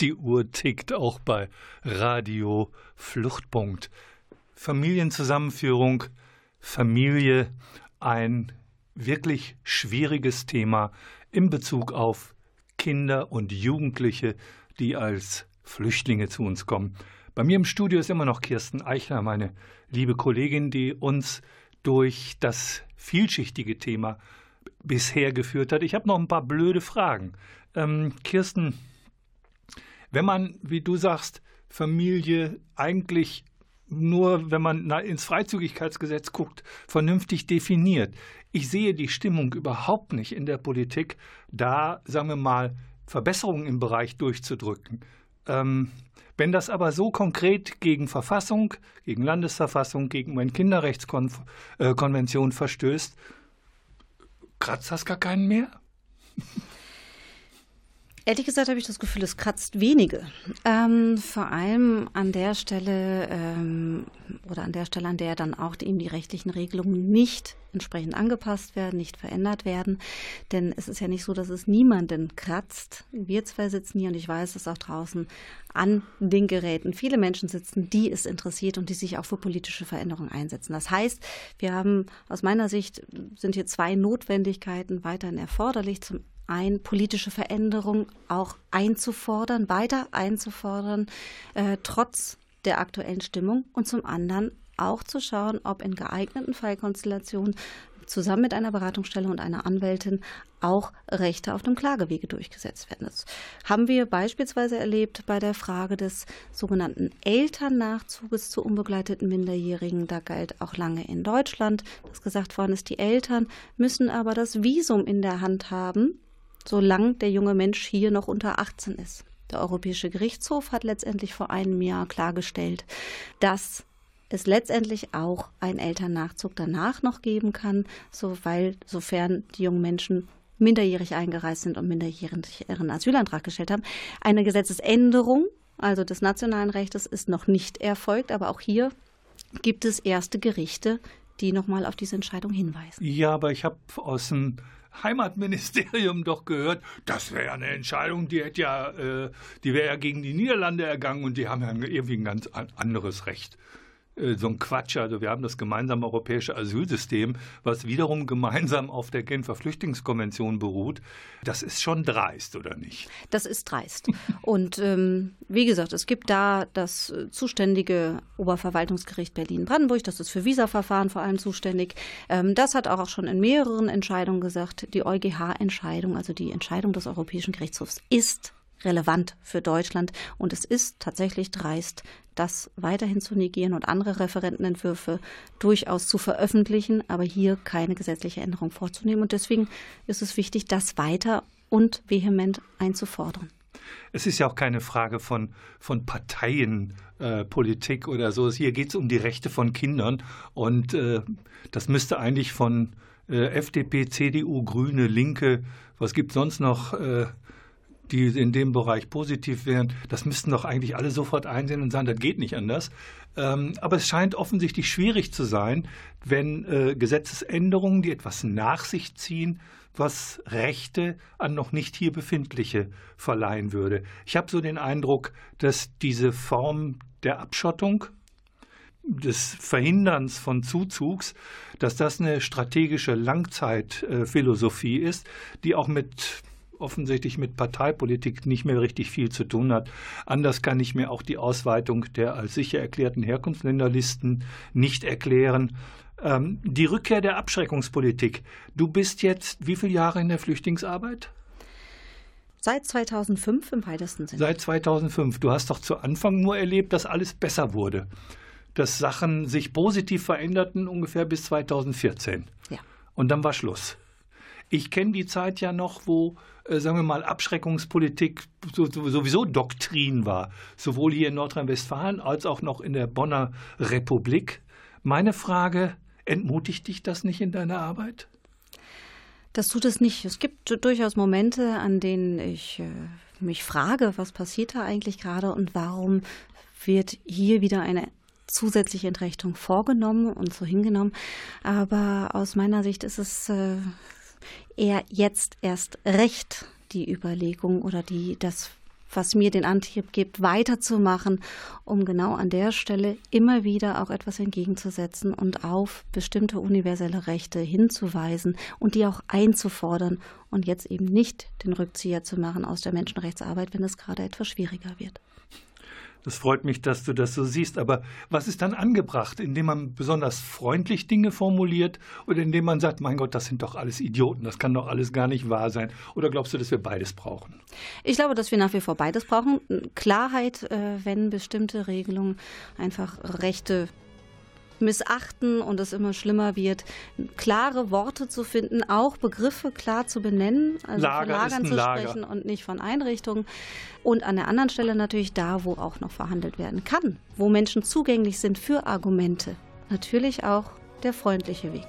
Die 0.00 0.14
Uhr 0.14 0.50
tickt 0.50 0.92
auch 0.92 1.18
bei 1.18 1.48
Radio 1.82 2.70
Fluchtpunkt. 2.94 3.90
Familienzusammenführung, 4.52 6.04
Familie, 6.60 7.52
ein 8.00 8.52
wirklich 8.94 9.56
schwieriges 9.62 10.46
Thema 10.46 10.92
in 11.30 11.50
Bezug 11.50 11.92
auf 11.92 12.34
Kinder 12.76 13.32
und 13.32 13.52
Jugendliche, 13.52 14.36
die 14.78 14.96
als 14.96 15.46
Flüchtlinge 15.62 16.28
zu 16.28 16.42
uns 16.44 16.66
kommen. 16.66 16.94
Bei 17.34 17.44
mir 17.44 17.56
im 17.56 17.64
Studio 17.64 18.00
ist 18.00 18.10
immer 18.10 18.24
noch 18.24 18.40
Kirsten 18.40 18.82
Eichler, 18.82 19.22
meine 19.22 19.52
liebe 19.90 20.16
Kollegin, 20.16 20.70
die 20.70 20.94
uns 20.94 21.42
durch 21.82 22.36
das 22.40 22.82
vielschichtige 22.96 23.78
Thema 23.78 24.18
bisher 24.82 25.32
geführt 25.32 25.72
hat. 25.72 25.82
Ich 25.82 25.94
habe 25.94 26.08
noch 26.08 26.18
ein 26.18 26.28
paar 26.28 26.42
blöde 26.42 26.80
Fragen. 26.80 27.32
Ähm, 27.74 28.12
Kirsten, 28.24 28.74
wenn 30.10 30.24
man, 30.24 30.54
wie 30.62 30.80
du 30.80 30.96
sagst, 30.96 31.42
Familie 31.68 32.58
eigentlich 32.74 33.44
nur, 33.88 34.50
wenn 34.50 34.62
man 34.62 34.90
ins 34.90 35.24
Freizügigkeitsgesetz 35.24 36.32
guckt, 36.32 36.64
vernünftig 36.86 37.46
definiert. 37.46 38.14
Ich 38.52 38.68
sehe 38.68 38.94
die 38.94 39.08
Stimmung 39.08 39.52
überhaupt 39.54 40.12
nicht 40.12 40.34
in 40.34 40.44
der 40.46 40.58
Politik, 40.58 41.16
da, 41.50 42.02
sagen 42.04 42.28
wir 42.28 42.36
mal, 42.36 42.76
Verbesserungen 43.06 43.66
im 43.66 43.80
Bereich 43.80 44.16
durchzudrücken. 44.16 45.00
Ähm, 45.46 45.90
wenn 46.36 46.52
das 46.52 46.70
aber 46.70 46.92
so 46.92 47.10
konkret 47.10 47.80
gegen 47.80 48.06
Verfassung, 48.06 48.74
gegen 49.04 49.24
Landesverfassung, 49.24 50.08
gegen 50.08 50.34
meine 50.34 50.52
Kinderrechtskonvention 50.52 52.52
verstößt, 52.52 53.16
kratzt 54.60 54.92
das 54.92 55.04
gar 55.04 55.16
keinen 55.16 55.48
mehr? 55.48 55.68
Ehrlich 58.28 58.44
gesagt 58.44 58.68
habe 58.68 58.78
ich 58.78 58.86
das 58.86 58.98
Gefühl, 58.98 59.22
es 59.22 59.38
kratzt 59.38 59.80
wenige. 59.80 60.20
Ähm, 60.66 61.16
vor 61.16 61.50
allem 61.50 62.10
an 62.12 62.30
der 62.30 62.54
Stelle 62.54 63.26
ähm, 63.30 64.04
oder 64.50 64.64
an 64.64 64.72
der 64.72 64.84
Stelle, 64.84 65.08
an 65.08 65.16
der 65.16 65.34
dann 65.34 65.54
auch 65.54 65.74
eben 65.80 65.98
die 65.98 66.08
rechtlichen 66.08 66.50
Regelungen 66.50 67.10
nicht 67.10 67.56
entsprechend 67.72 68.14
angepasst 68.14 68.76
werden, 68.76 68.98
nicht 68.98 69.16
verändert 69.16 69.64
werden. 69.64 69.98
Denn 70.52 70.74
es 70.76 70.88
ist 70.88 71.00
ja 71.00 71.08
nicht 71.08 71.24
so, 71.24 71.32
dass 71.32 71.48
es 71.48 71.66
niemanden 71.66 72.36
kratzt. 72.36 73.04
Wir 73.12 73.46
zwei 73.46 73.70
sitzen 73.70 73.98
hier 73.98 74.10
und 74.10 74.14
ich 74.14 74.28
weiß, 74.28 74.52
dass 74.52 74.68
auch 74.68 74.76
draußen 74.76 75.26
an 75.72 76.02
den 76.20 76.48
Geräten 76.48 76.92
viele 76.92 77.16
Menschen 77.16 77.48
sitzen, 77.48 77.88
die 77.88 78.12
es 78.12 78.26
interessiert 78.26 78.76
und 78.76 78.90
die 78.90 78.94
sich 78.94 79.16
auch 79.16 79.24
für 79.24 79.38
politische 79.38 79.86
Veränderungen 79.86 80.30
einsetzen. 80.30 80.74
Das 80.74 80.90
heißt, 80.90 81.24
wir 81.58 81.72
haben 81.72 82.04
aus 82.28 82.42
meiner 82.42 82.68
Sicht 82.68 83.06
sind 83.38 83.54
hier 83.54 83.64
zwei 83.64 83.94
Notwendigkeiten 83.94 85.02
weiterhin 85.02 85.38
erforderlich. 85.38 86.02
Zum 86.02 86.20
ein, 86.48 86.82
politische 86.82 87.30
Veränderung 87.30 88.06
auch 88.26 88.56
einzufordern, 88.70 89.68
weiter 89.68 90.08
einzufordern, 90.10 91.06
äh, 91.54 91.76
trotz 91.82 92.38
der 92.64 92.80
aktuellen 92.80 93.20
Stimmung 93.20 93.64
und 93.72 93.86
zum 93.86 94.04
anderen 94.04 94.52
auch 94.76 95.02
zu 95.02 95.20
schauen, 95.20 95.60
ob 95.64 95.82
in 95.82 95.94
geeigneten 95.94 96.54
Fallkonstellationen 96.54 97.54
zusammen 98.08 98.42
mit 98.42 98.54
einer 98.54 98.72
Beratungsstelle 98.72 99.28
und 99.28 99.40
einer 99.40 99.66
Anwältin 99.66 100.20
auch 100.60 100.92
Rechte 101.10 101.54
auf 101.54 101.62
dem 101.62 101.74
Klagewege 101.74 102.26
durchgesetzt 102.26 102.90
werden. 102.90 103.06
Das 103.06 103.26
haben 103.64 103.86
wir 103.86 104.06
beispielsweise 104.06 104.78
erlebt 104.78 105.24
bei 105.26 105.38
der 105.38 105.54
Frage 105.54 105.96
des 105.96 106.26
sogenannten 106.50 107.10
Elternnachzuges 107.22 108.50
zu 108.50 108.64
unbegleiteten 108.64 109.28
Minderjährigen. 109.28 110.06
Da 110.06 110.20
galt 110.20 110.60
auch 110.60 110.76
lange 110.76 111.06
in 111.06 111.22
Deutschland, 111.22 111.84
dass 112.08 112.22
gesagt 112.22 112.58
worden 112.58 112.72
ist, 112.72 112.88
die 112.88 112.98
Eltern 112.98 113.46
müssen 113.76 114.08
aber 114.08 114.34
das 114.34 114.62
Visum 114.62 115.04
in 115.04 115.22
der 115.22 115.40
Hand 115.40 115.70
haben, 115.70 116.18
solange 116.68 117.14
der 117.14 117.30
junge 117.30 117.54
Mensch 117.54 117.84
hier 117.86 118.10
noch 118.10 118.28
unter 118.28 118.58
18 118.58 118.96
ist. 118.96 119.24
Der 119.50 119.60
Europäische 119.60 120.10
Gerichtshof 120.10 120.72
hat 120.72 120.84
letztendlich 120.84 121.32
vor 121.32 121.50
einem 121.50 121.80
Jahr 121.80 122.06
klargestellt, 122.06 122.84
dass 123.40 123.84
es 124.28 124.46
letztendlich 124.46 125.14
auch 125.14 125.48
einen 125.60 125.78
Elternnachzug 125.78 126.54
danach 126.54 127.02
noch 127.02 127.22
geben 127.22 127.54
kann, 127.54 127.86
so 128.10 128.36
weil, 128.42 128.76
sofern 128.84 129.44
die 129.54 129.62
jungen 129.62 129.80
Menschen 129.80 130.28
minderjährig 130.58 131.14
eingereist 131.14 131.62
sind 131.62 131.78
und 131.78 131.88
minderjährig 131.88 132.66
ihren 132.68 132.90
Asylantrag 132.90 133.42
gestellt 133.42 133.70
haben. 133.70 133.84
Eine 134.20 134.44
Gesetzesänderung, 134.44 135.46
also 135.78 136.04
des 136.04 136.20
nationalen 136.20 136.68
Rechtes, 136.68 137.06
ist 137.06 137.30
noch 137.30 137.46
nicht 137.46 137.78
erfolgt, 137.78 138.30
aber 138.30 138.50
auch 138.50 138.60
hier 138.60 138.90
gibt 139.62 139.86
es 139.86 139.98
erste 140.00 140.38
Gerichte, 140.38 141.00
die 141.40 141.52
nochmal 141.52 141.86
auf 141.86 141.96
diese 141.96 142.16
Entscheidung 142.16 142.52
hinweisen. 142.52 143.02
Ja, 143.02 143.32
aber 143.32 143.52
ich 143.52 143.64
habe 143.64 143.78
aus 143.96 144.28
dem 144.28 144.56
Heimatministerium 145.02 146.24
doch 146.24 146.44
gehört, 146.44 146.82
das 147.04 147.32
wäre 147.32 147.46
ja 147.46 147.52
eine 147.54 147.68
Entscheidung, 147.68 148.28
die 148.28 148.42
hätte 148.42 148.62
ja, 148.62 148.90
äh, 148.90 149.30
die 149.64 149.74
wäre 149.74 149.86
ja 149.86 149.96
gegen 149.96 150.22
die 150.22 150.34
Niederlande 150.34 150.84
ergangen 150.84 151.24
und 151.24 151.36
die 151.36 151.48
haben 151.48 151.62
ja 151.62 151.72
irgendwie 151.72 152.16
ein 152.16 152.24
ganz 152.24 152.48
anderes 152.76 153.26
Recht. 153.26 153.56
Äh, 154.18 154.36
so 154.36 154.48
ein 154.48 154.58
Quatsch. 154.58 154.96
Also 154.96 155.20
wir 155.20 155.30
haben 155.30 155.42
das 155.42 155.56
gemeinsame 155.56 156.06
europäische 156.06 156.56
Asylsystem, 156.56 157.36
was 157.62 157.86
wiederum 157.86 158.26
gemeinsam 158.26 158.90
auf 158.90 159.10
der 159.10 159.22
Genfer 159.22 159.54
Flüchtlingskonvention 159.54 160.58
beruht. 160.58 161.00
Das 161.44 161.62
ist 161.62 161.82
schon 161.82 162.04
dreist, 162.04 162.56
oder 162.56 162.76
nicht? 162.76 163.08
Das 163.30 163.46
ist 163.46 163.64
dreist. 163.64 164.08
Und 164.42 164.78
ähm, 164.78 165.34
wie 165.48 165.66
gesagt, 165.66 165.92
es 165.92 166.06
gibt 166.06 166.30
da 166.30 166.66
das 166.72 167.10
äh, 167.10 167.30
zuständige 167.30 168.18
Oberverwaltungsgericht 168.36 169.34
Berlin-Brandenburg, 169.34 170.02
das 170.04 170.20
ist 170.20 170.30
für 170.30 170.44
Visaverfahren 170.44 171.10
vor 171.10 171.22
allem 171.22 171.38
zuständig. 171.38 171.94
Ähm, 172.28 172.54
das 172.54 172.74
hat 172.74 172.88
auch 172.88 173.08
schon 173.08 173.26
in 173.26 173.40
mehreren 173.40 173.88
Entscheidungen 173.88 174.40
gesagt, 174.40 174.92
die 174.94 175.04
EuGH-Entscheidung, 175.04 176.16
also 176.16 176.32
die 176.32 176.50
Entscheidung 176.50 176.92
des 176.92 177.06
Europäischen 177.06 177.52
Gerichtshofs, 177.52 178.00
ist 178.10 178.52
relevant 178.84 179.36
für 179.42 179.62
Deutschland. 179.62 180.12
Und 180.38 180.52
es 180.52 180.64
ist 180.64 181.00
tatsächlich 181.00 181.50
dreist, 181.50 182.02
das 182.34 182.70
weiterhin 182.76 183.20
zu 183.20 183.34
negieren 183.34 183.74
und 183.74 183.88
andere 183.88 184.20
Referentenentwürfe 184.20 185.20
durchaus 185.58 186.06
zu 186.06 186.18
veröffentlichen, 186.18 187.02
aber 187.08 187.24
hier 187.24 187.56
keine 187.64 187.94
gesetzliche 187.94 188.40
Änderung 188.40 188.70
vorzunehmen. 188.70 189.22
Und 189.22 189.32
deswegen 189.32 189.68
ist 190.06 190.22
es 190.22 190.36
wichtig, 190.36 190.66
das 190.66 190.98
weiter 190.98 191.42
und 191.68 192.02
vehement 192.06 192.62
einzufordern. 192.78 193.50
Es 194.12 194.26
ist 194.26 194.38
ja 194.38 194.46
auch 194.46 194.54
keine 194.54 194.80
Frage 194.80 195.18
von, 195.18 195.50
von 195.78 196.06
Parteienpolitik 196.06 198.06
äh, 198.06 198.10
oder 198.10 198.32
so. 198.32 198.50
Hier 198.50 198.72
geht 198.72 198.90
es 198.90 198.94
um 198.94 199.08
die 199.08 199.16
Rechte 199.16 199.50
von 199.50 199.72
Kindern 199.72 200.22
und 200.54 200.94
äh, 200.94 201.20
das 201.70 201.88
müsste 201.88 202.18
eigentlich 202.18 202.52
von 202.52 202.92
äh, 203.28 203.46
FDP, 203.46 204.08
CDU, 204.08 204.62
Grüne, 204.62 205.06
Linke, 205.06 205.64
was 205.98 206.14
gibt 206.14 206.32
sonst 206.32 206.60
noch? 206.60 206.94
Die 208.10 208.26
in 208.26 208.52
dem 208.52 208.72
Bereich 208.72 209.10
positiv 209.10 209.66
wären, 209.66 209.92
das 210.08 210.24
müssten 210.24 210.50
doch 210.50 210.64
eigentlich 210.64 210.96
alle 210.96 211.10
sofort 211.10 211.46
einsehen 211.46 211.82
und 211.82 211.90
sagen, 211.90 212.06
das 212.06 212.18
geht 212.18 212.38
nicht 212.38 212.56
anders. 212.56 212.90
Ähm, 213.36 213.74
aber 213.80 213.96
es 213.96 214.08
scheint 214.08 214.34
offensichtlich 214.34 214.88
schwierig 214.88 215.32
zu 215.32 215.44
sein, 215.44 215.86
wenn 216.24 216.64
äh, 216.64 216.94
Gesetzesänderungen, 216.96 218.02
die 218.02 218.10
etwas 218.10 218.44
nach 218.44 218.84
sich 218.84 219.14
ziehen, 219.14 219.60
was 219.94 220.42
Rechte 220.46 221.18
an 221.38 221.54
noch 221.54 221.72
nicht 221.72 221.96
hier 221.96 222.12
befindliche 222.12 222.90
verleihen 223.16 223.72
würde. 223.72 224.04
Ich 224.26 224.36
habe 224.36 224.50
so 224.50 224.60
den 224.60 224.78
Eindruck, 224.78 225.32
dass 225.58 225.90
diese 225.98 226.32
Form 226.32 226.98
der 227.22 227.40
Abschottung, 227.40 228.06
des 229.08 229.56
Verhinderns 229.58 230.38
von 230.38 230.62
Zuzugs, 230.62 231.34
dass 231.78 231.96
das 231.96 232.20
eine 232.20 232.40
strategische 232.40 233.14
Langzeitphilosophie 233.14 234.98
ist, 234.98 235.26
die 235.64 235.74
auch 235.74 235.88
mit 235.88 236.42
offensichtlich 236.80 237.38
mit 237.38 237.56
Parteipolitik 237.56 238.46
nicht 238.46 238.64
mehr 238.64 238.80
richtig 238.80 239.10
viel 239.10 239.30
zu 239.30 239.44
tun 239.44 239.72
hat. 239.72 239.90
Anders 240.26 240.62
kann 240.62 240.80
ich 240.80 240.94
mir 240.94 241.10
auch 241.10 241.22
die 241.22 241.38
Ausweitung 241.38 242.06
der 242.14 242.34
als 242.34 242.54
sicher 242.54 242.80
erklärten 242.80 243.22
Herkunftsländerlisten 243.22 244.44
nicht 244.72 245.04
erklären. 245.04 245.76
Ähm, 246.22 246.60
die 246.64 246.86
Rückkehr 246.86 247.20
der 247.20 247.36
Abschreckungspolitik. 247.36 248.42
Du 248.74 248.88
bist 248.88 249.22
jetzt 249.22 249.66
wie 249.66 249.76
viele 249.76 249.92
Jahre 249.92 250.20
in 250.20 250.28
der 250.28 250.38
Flüchtlingsarbeit? 250.38 251.30
Seit 252.60 252.86
2005 252.86 253.72
im 253.72 253.86
weitesten 253.86 254.26
Sinne. 254.26 254.40
Seit 254.40 254.60
2005. 254.60 255.38
Du 255.38 255.50
hast 255.50 255.70
doch 255.70 255.78
zu 255.78 255.98
Anfang 255.98 256.40
nur 256.40 256.58
erlebt, 256.58 256.92
dass 256.92 257.06
alles 257.06 257.34
besser 257.34 257.72
wurde. 257.72 258.08
Dass 258.74 258.98
Sachen 258.98 259.46
sich 259.46 259.72
positiv 259.72 260.24
veränderten 260.24 260.88
ungefähr 260.88 261.24
bis 261.24 261.44
2014. 261.44 262.44
Ja. 262.70 262.78
Und 263.14 263.28
dann 263.28 263.44
war 263.44 263.52
Schluss. 263.52 263.96
Ich 264.70 264.90
kenne 264.90 265.12
die 265.12 265.26
Zeit 265.26 265.60
ja 265.60 265.72
noch, 265.72 266.02
wo, 266.06 266.36
äh, 266.68 266.80
sagen 266.80 266.96
wir 266.96 267.02
mal, 267.02 267.24
Abschreckungspolitik 267.24 268.42
sowieso 268.74 269.44
Doktrin 269.44 270.26
war, 270.26 270.50
sowohl 270.76 271.12
hier 271.12 271.28
in 271.28 271.34
Nordrhein-Westfalen 271.34 272.20
als 272.20 272.46
auch 272.46 272.62
noch 272.62 272.80
in 272.80 272.92
der 272.92 273.06
Bonner 273.06 273.52
Republik. 273.78 274.62
Meine 275.02 275.32
Frage, 275.32 275.96
entmutigt 276.24 276.86
dich 276.88 277.02
das 277.02 277.24
nicht 277.24 277.40
in 277.40 277.52
deiner 277.52 277.78
Arbeit? 277.78 278.28
Das 279.52 279.68
tut 279.68 279.84
es 279.84 280.00
nicht. 280.00 280.24
Es 280.24 280.38
gibt 280.38 280.84
durchaus 280.84 281.16
Momente, 281.16 281.78
an 281.78 282.00
denen 282.00 282.38
ich 282.38 282.80
äh, 282.80 282.84
mich 283.40 283.64
frage, 283.64 284.12
was 284.16 284.32
passiert 284.32 284.74
da 284.74 284.82
eigentlich 284.82 285.18
gerade 285.18 285.52
und 285.52 285.74
warum 285.74 286.22
wird 286.84 287.18
hier 287.24 287.60
wieder 287.60 287.80
eine 287.80 288.08
zusätzliche 288.46 289.08
Entrechtung 289.08 289.54
vorgenommen 289.54 290.32
und 290.32 290.54
so 290.54 290.64
hingenommen. 290.64 291.12
Aber 291.62 292.30
aus 292.34 292.56
meiner 292.56 292.82
Sicht 292.82 293.04
ist 293.04 293.18
es 293.18 293.48
äh, 293.48 293.76
eher 294.76 295.04
jetzt 295.10 295.56
erst 295.62 295.98
recht 296.04 296.66
die 296.92 297.10
Überlegung 297.10 297.82
oder 297.82 298.02
die, 298.02 298.36
das, 298.38 298.70
was 299.12 299.34
mir 299.34 299.50
den 299.50 299.64
Antrieb 299.64 300.12
gibt, 300.12 300.40
weiterzumachen, 300.40 301.40
um 301.84 302.04
genau 302.04 302.34
an 302.34 302.50
der 302.50 302.72
Stelle 302.72 303.16
immer 303.30 303.64
wieder 303.64 304.02
auch 304.02 304.10
etwas 304.10 304.38
entgegenzusetzen 304.38 305.34
und 305.34 305.64
auf 305.64 306.04
bestimmte 306.12 306.60
universelle 306.60 307.26
Rechte 307.26 307.60
hinzuweisen 307.60 308.56
und 308.78 308.94
die 308.94 309.06
auch 309.06 309.20
einzufordern 309.28 310.20
und 310.50 310.66
jetzt 310.66 310.86
eben 310.86 311.06
nicht 311.06 311.48
den 311.64 311.72
Rückzieher 311.72 312.24
zu 312.24 312.38
machen 312.38 312.64
aus 312.64 312.80
der 312.80 312.92
Menschenrechtsarbeit, 312.92 313.74
wenn 313.74 313.84
es 313.84 313.96
gerade 313.96 314.22
etwas 314.22 314.48
schwieriger 314.48 314.90
wird. 314.98 315.20
Das 316.24 316.36
freut 316.36 316.64
mich, 316.64 316.82
dass 316.82 317.04
du 317.04 317.12
das 317.12 317.34
so 317.34 317.44
siehst. 317.44 317.78
Aber 317.78 318.02
was 318.30 318.48
ist 318.48 318.62
dann 318.62 318.74
angebracht, 318.74 319.40
indem 319.40 319.66
man 319.66 319.94
besonders 319.94 320.40
freundlich 320.40 321.06
Dinge 321.06 321.30
formuliert 321.30 321.98
oder 322.26 322.42
indem 322.42 322.64
man 322.64 322.80
sagt, 322.80 323.00
mein 323.00 323.16
Gott, 323.16 323.34
das 323.34 323.46
sind 323.46 323.62
doch 323.62 323.74
alles 323.74 324.00
Idioten, 324.00 324.44
das 324.44 324.58
kann 324.58 324.74
doch 324.74 324.88
alles 324.88 325.12
gar 325.12 325.26
nicht 325.26 325.48
wahr 325.48 325.70
sein? 325.70 325.90
Oder 326.14 326.30
glaubst 326.30 326.52
du, 326.52 326.58
dass 326.58 326.70
wir 326.70 326.82
beides 326.82 327.12
brauchen? 327.12 327.60
Ich 328.04 328.16
glaube, 328.16 328.34
dass 328.34 328.50
wir 328.50 328.58
nach 328.58 328.72
wie 328.72 328.80
vor 328.80 328.94
beides 328.94 329.24
brauchen. 329.24 329.60
Klarheit, 329.94 330.64
äh, 330.70 331.04
wenn 331.04 331.30
bestimmte 331.30 331.86
Regelungen 331.86 332.36
einfach 332.76 333.18
Rechte 333.40 333.88
missachten 334.80 335.60
und 335.60 335.80
es 335.80 335.92
immer 335.92 336.12
schlimmer 336.12 336.56
wird, 336.56 336.84
klare 337.36 337.90
Worte 337.90 338.28
zu 338.28 338.44
finden, 338.44 338.88
auch 338.88 339.16
Begriffe 339.16 339.70
klar 339.70 340.06
zu 340.06 340.20
benennen, 340.20 340.78
also 340.86 341.02
Lager 341.02 341.20
von 341.20 341.28
Lagern 341.28 341.66
zu 341.66 341.74
Lager. 341.74 342.00
sprechen 342.00 342.24
und 342.24 342.44
nicht 342.44 342.64
von 342.64 342.80
Einrichtungen. 342.80 343.46
Und 344.02 344.22
an 344.22 344.36
der 344.36 344.48
anderen 344.48 344.70
Stelle 344.70 344.94
natürlich 344.94 345.32
da, 345.32 345.64
wo 345.64 345.72
auch 345.72 346.00
noch 346.00 346.10
verhandelt 346.10 346.58
werden 346.58 346.84
kann, 346.84 347.16
wo 347.36 347.48
Menschen 347.48 347.82
zugänglich 347.82 348.38
sind 348.38 348.58
für 348.58 348.86
Argumente. 348.86 349.56
Natürlich 349.90 350.44
auch 350.44 350.70
der 351.02 351.12
freundliche 351.12 351.72
Weg. 351.72 351.86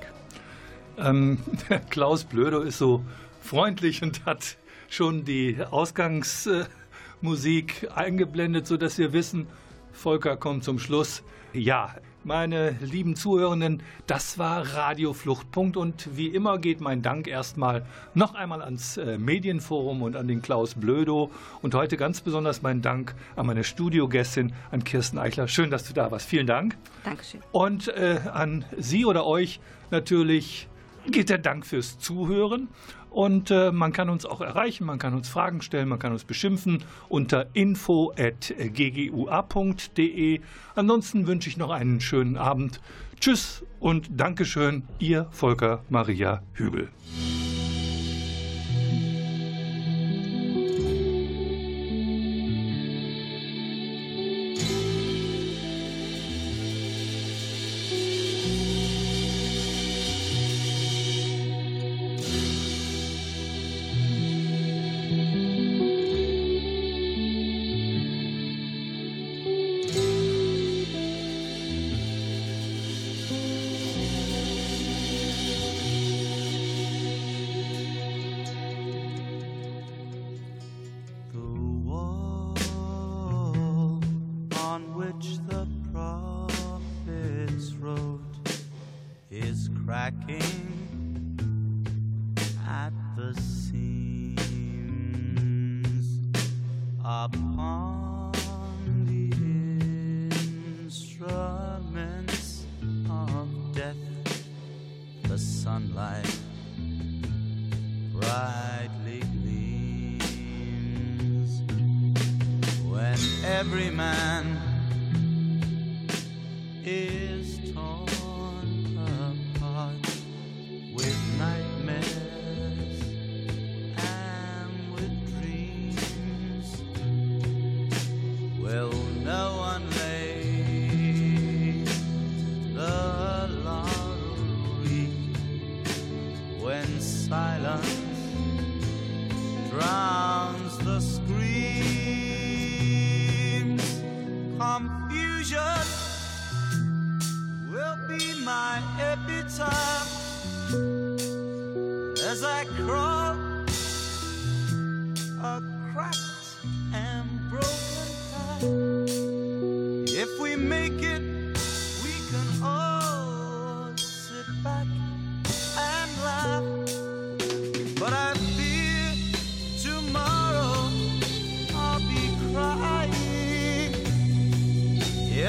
Ähm, 0.98 1.40
Klaus 1.90 2.24
Blödo 2.24 2.62
ist 2.62 2.78
so 2.78 3.04
freundlich 3.42 4.04
und 4.04 4.26
hat 4.26 4.58
schon 4.90 5.26
die 5.26 5.58
Ausgangsmusik 5.70 7.90
eingeblendet, 7.96 8.68
sodass 8.68 8.98
wir 8.98 9.14
wissen, 9.14 9.48
Volker 9.92 10.38
kommt 10.38 10.64
zum 10.64 10.80
Schluss. 10.80 11.24
Ja, 11.54 11.96
meine 12.24 12.76
lieben 12.82 13.16
Zuhörenden, 13.16 13.82
das 14.08 14.38
war 14.38 14.76
Radio 14.76 15.14
Fluchtpunkt 15.14 15.78
und 15.78 16.16
wie 16.16 16.28
immer 16.28 16.58
geht 16.58 16.82
mein 16.82 17.02
Dank 17.02 17.28
erstmal 17.28 17.86
noch 18.14 18.36
einmal 18.36 18.62
ans 18.62 18.98
äh, 18.98 19.18
Medienforum 19.18 20.02
und 20.02 20.16
an 20.16 20.28
den 20.28 20.42
Klaus 20.42 20.76
Blödo 20.76 21.32
und 21.62 21.74
heute 21.76 21.98
ganz 21.98 22.22
besonders 22.22 22.62
mein 22.62 22.82
Dank 22.82 23.16
an 23.36 23.46
meine 23.46 23.64
Studiogästin, 23.64 24.54
an 24.72 24.84
Kirsten 24.84 25.18
Eichler. 25.18 25.48
Schön, 25.48 25.72
dass 25.72 25.86
du 25.86 25.94
da 25.94 26.12
warst. 26.12 26.28
Vielen 26.28 26.48
Dank. 26.48 26.78
Dankeschön. 27.04 27.42
Und 27.52 27.88
äh, 27.90 28.20
an 28.32 28.66
Sie 28.78 29.06
oder 29.06 29.26
euch 29.26 29.60
natürlich 29.92 30.68
geht 31.08 31.30
der 31.30 31.38
Dank 31.38 31.66
fürs 31.66 32.00
Zuhören. 32.00 32.68
Und 33.10 33.52
äh, 33.52 33.72
man 33.72 33.94
kann 33.94 34.10
uns 34.10 34.26
auch 34.26 34.42
erreichen, 34.42 34.86
man 34.86 35.00
kann 35.00 35.14
uns 35.14 35.30
Fragen 35.30 35.62
stellen, 35.62 35.90
man 35.90 36.00
kann 36.00 36.12
uns 36.12 36.24
beschimpfen 36.24 36.84
unter 37.08 37.48
info.ggua.de. 37.54 38.12
Ansonsten 40.76 41.28
wünsche 41.28 41.50
ich 41.50 41.58
noch 41.58 41.72
einen 41.72 42.02
schönen 42.02 42.38
Abend. 42.38 42.80
Tschüss 43.20 43.66
und 43.80 44.10
Dankeschön, 44.12 44.84
Ihr 45.00 45.28
Volker 45.32 45.84
Maria 45.90 46.42
Hügel. 46.54 46.90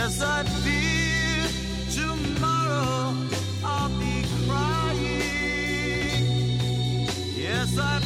Yes, 0.02 0.22
I 0.22 0.44
fear 0.64 1.44
tomorrow 1.92 3.14
I'll 3.62 3.90
be 4.00 4.24
crying. 4.48 6.24
Yes, 7.36 7.78
I 7.78 8.00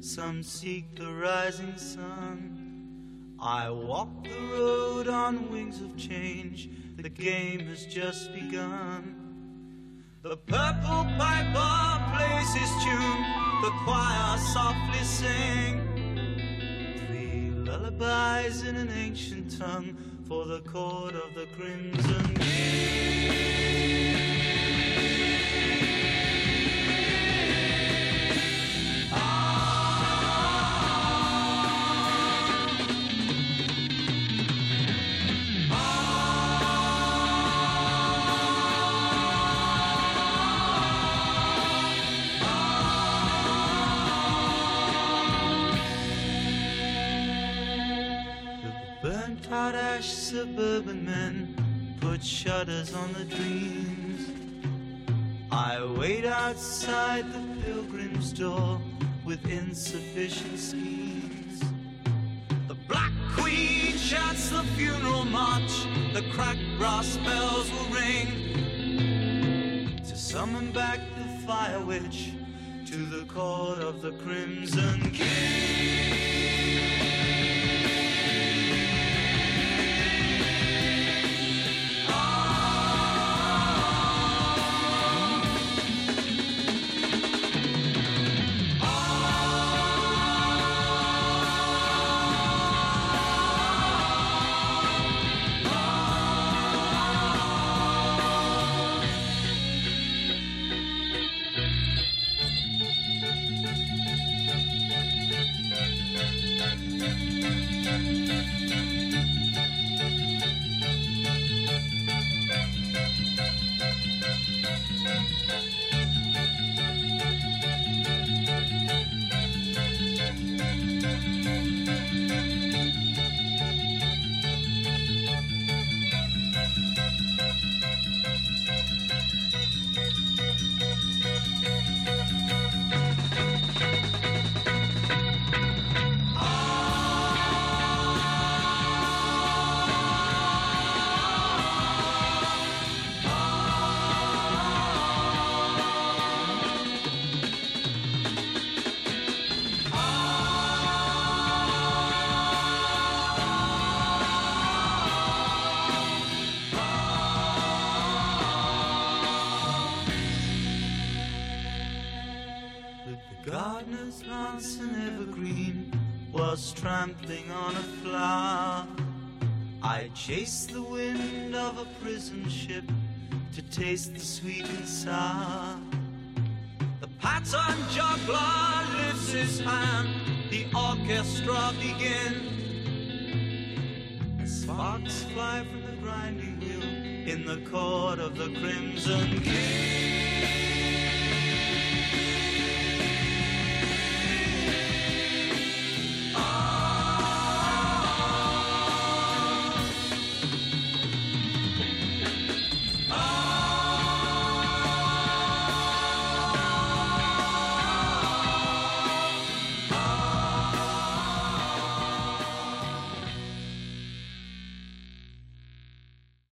Some 0.00 0.42
seek 0.42 0.96
the 0.96 1.12
rising 1.12 1.76
sun. 1.76 3.36
I 3.38 3.68
walk 3.68 4.24
the 4.24 4.40
road 4.54 5.08
on 5.08 5.50
wings 5.50 5.82
of 5.82 5.94
change. 5.98 6.70
The 6.96 7.10
game 7.10 7.66
has 7.66 7.84
just 7.84 8.32
begun. 8.32 9.14
The 10.22 10.38
purple 10.38 11.04
piper 11.18 12.16
plays 12.16 12.54
his 12.54 12.70
tune. 12.82 13.24
The 13.60 13.70
choir 13.84 14.38
softly 14.38 15.04
sing. 15.04 15.80
Three 17.06 17.50
lullabies 17.50 18.62
in 18.62 18.76
an 18.76 18.90
ancient 18.90 19.58
tongue 19.58 19.98
for 20.26 20.46
the 20.46 20.60
chord 20.60 21.14
of 21.14 21.34
the 21.34 21.46
crimson 21.56 22.34
king. 22.36 24.09
Suburban 50.30 51.04
men 51.04 51.96
put 52.00 52.24
shutters 52.24 52.94
on 52.94 53.12
the 53.12 53.24
dreams. 53.24 54.30
I 55.50 55.84
wait 55.98 56.24
outside 56.24 57.24
the 57.32 57.62
pilgrim's 57.62 58.32
door 58.32 58.80
with 59.24 59.44
insufficient 59.48 60.58
schemes. 60.58 61.60
The 62.68 62.74
Black 62.88 63.12
Queen 63.36 63.96
shouts 63.96 64.50
the 64.50 64.62
funeral 64.76 65.24
march, 65.24 65.86
the 66.14 66.22
cracked 66.32 66.60
brass 66.78 67.16
bells 67.18 67.70
will 67.72 67.88
ring 67.94 68.28
to 70.04 70.16
summon 70.16 70.72
back 70.72 71.00
the 71.16 71.46
fire 71.46 71.84
witch 71.84 72.32
to 72.86 72.96
the 72.96 73.24
court 73.26 73.78
of 73.78 74.02
the 74.02 74.12
Crimson 74.12 75.10
King. 75.12 76.99
The 187.54 187.60
court 187.68 188.20
of 188.20 188.36
the 188.36 188.48
Crimson 188.60 189.40
King. 189.40 189.79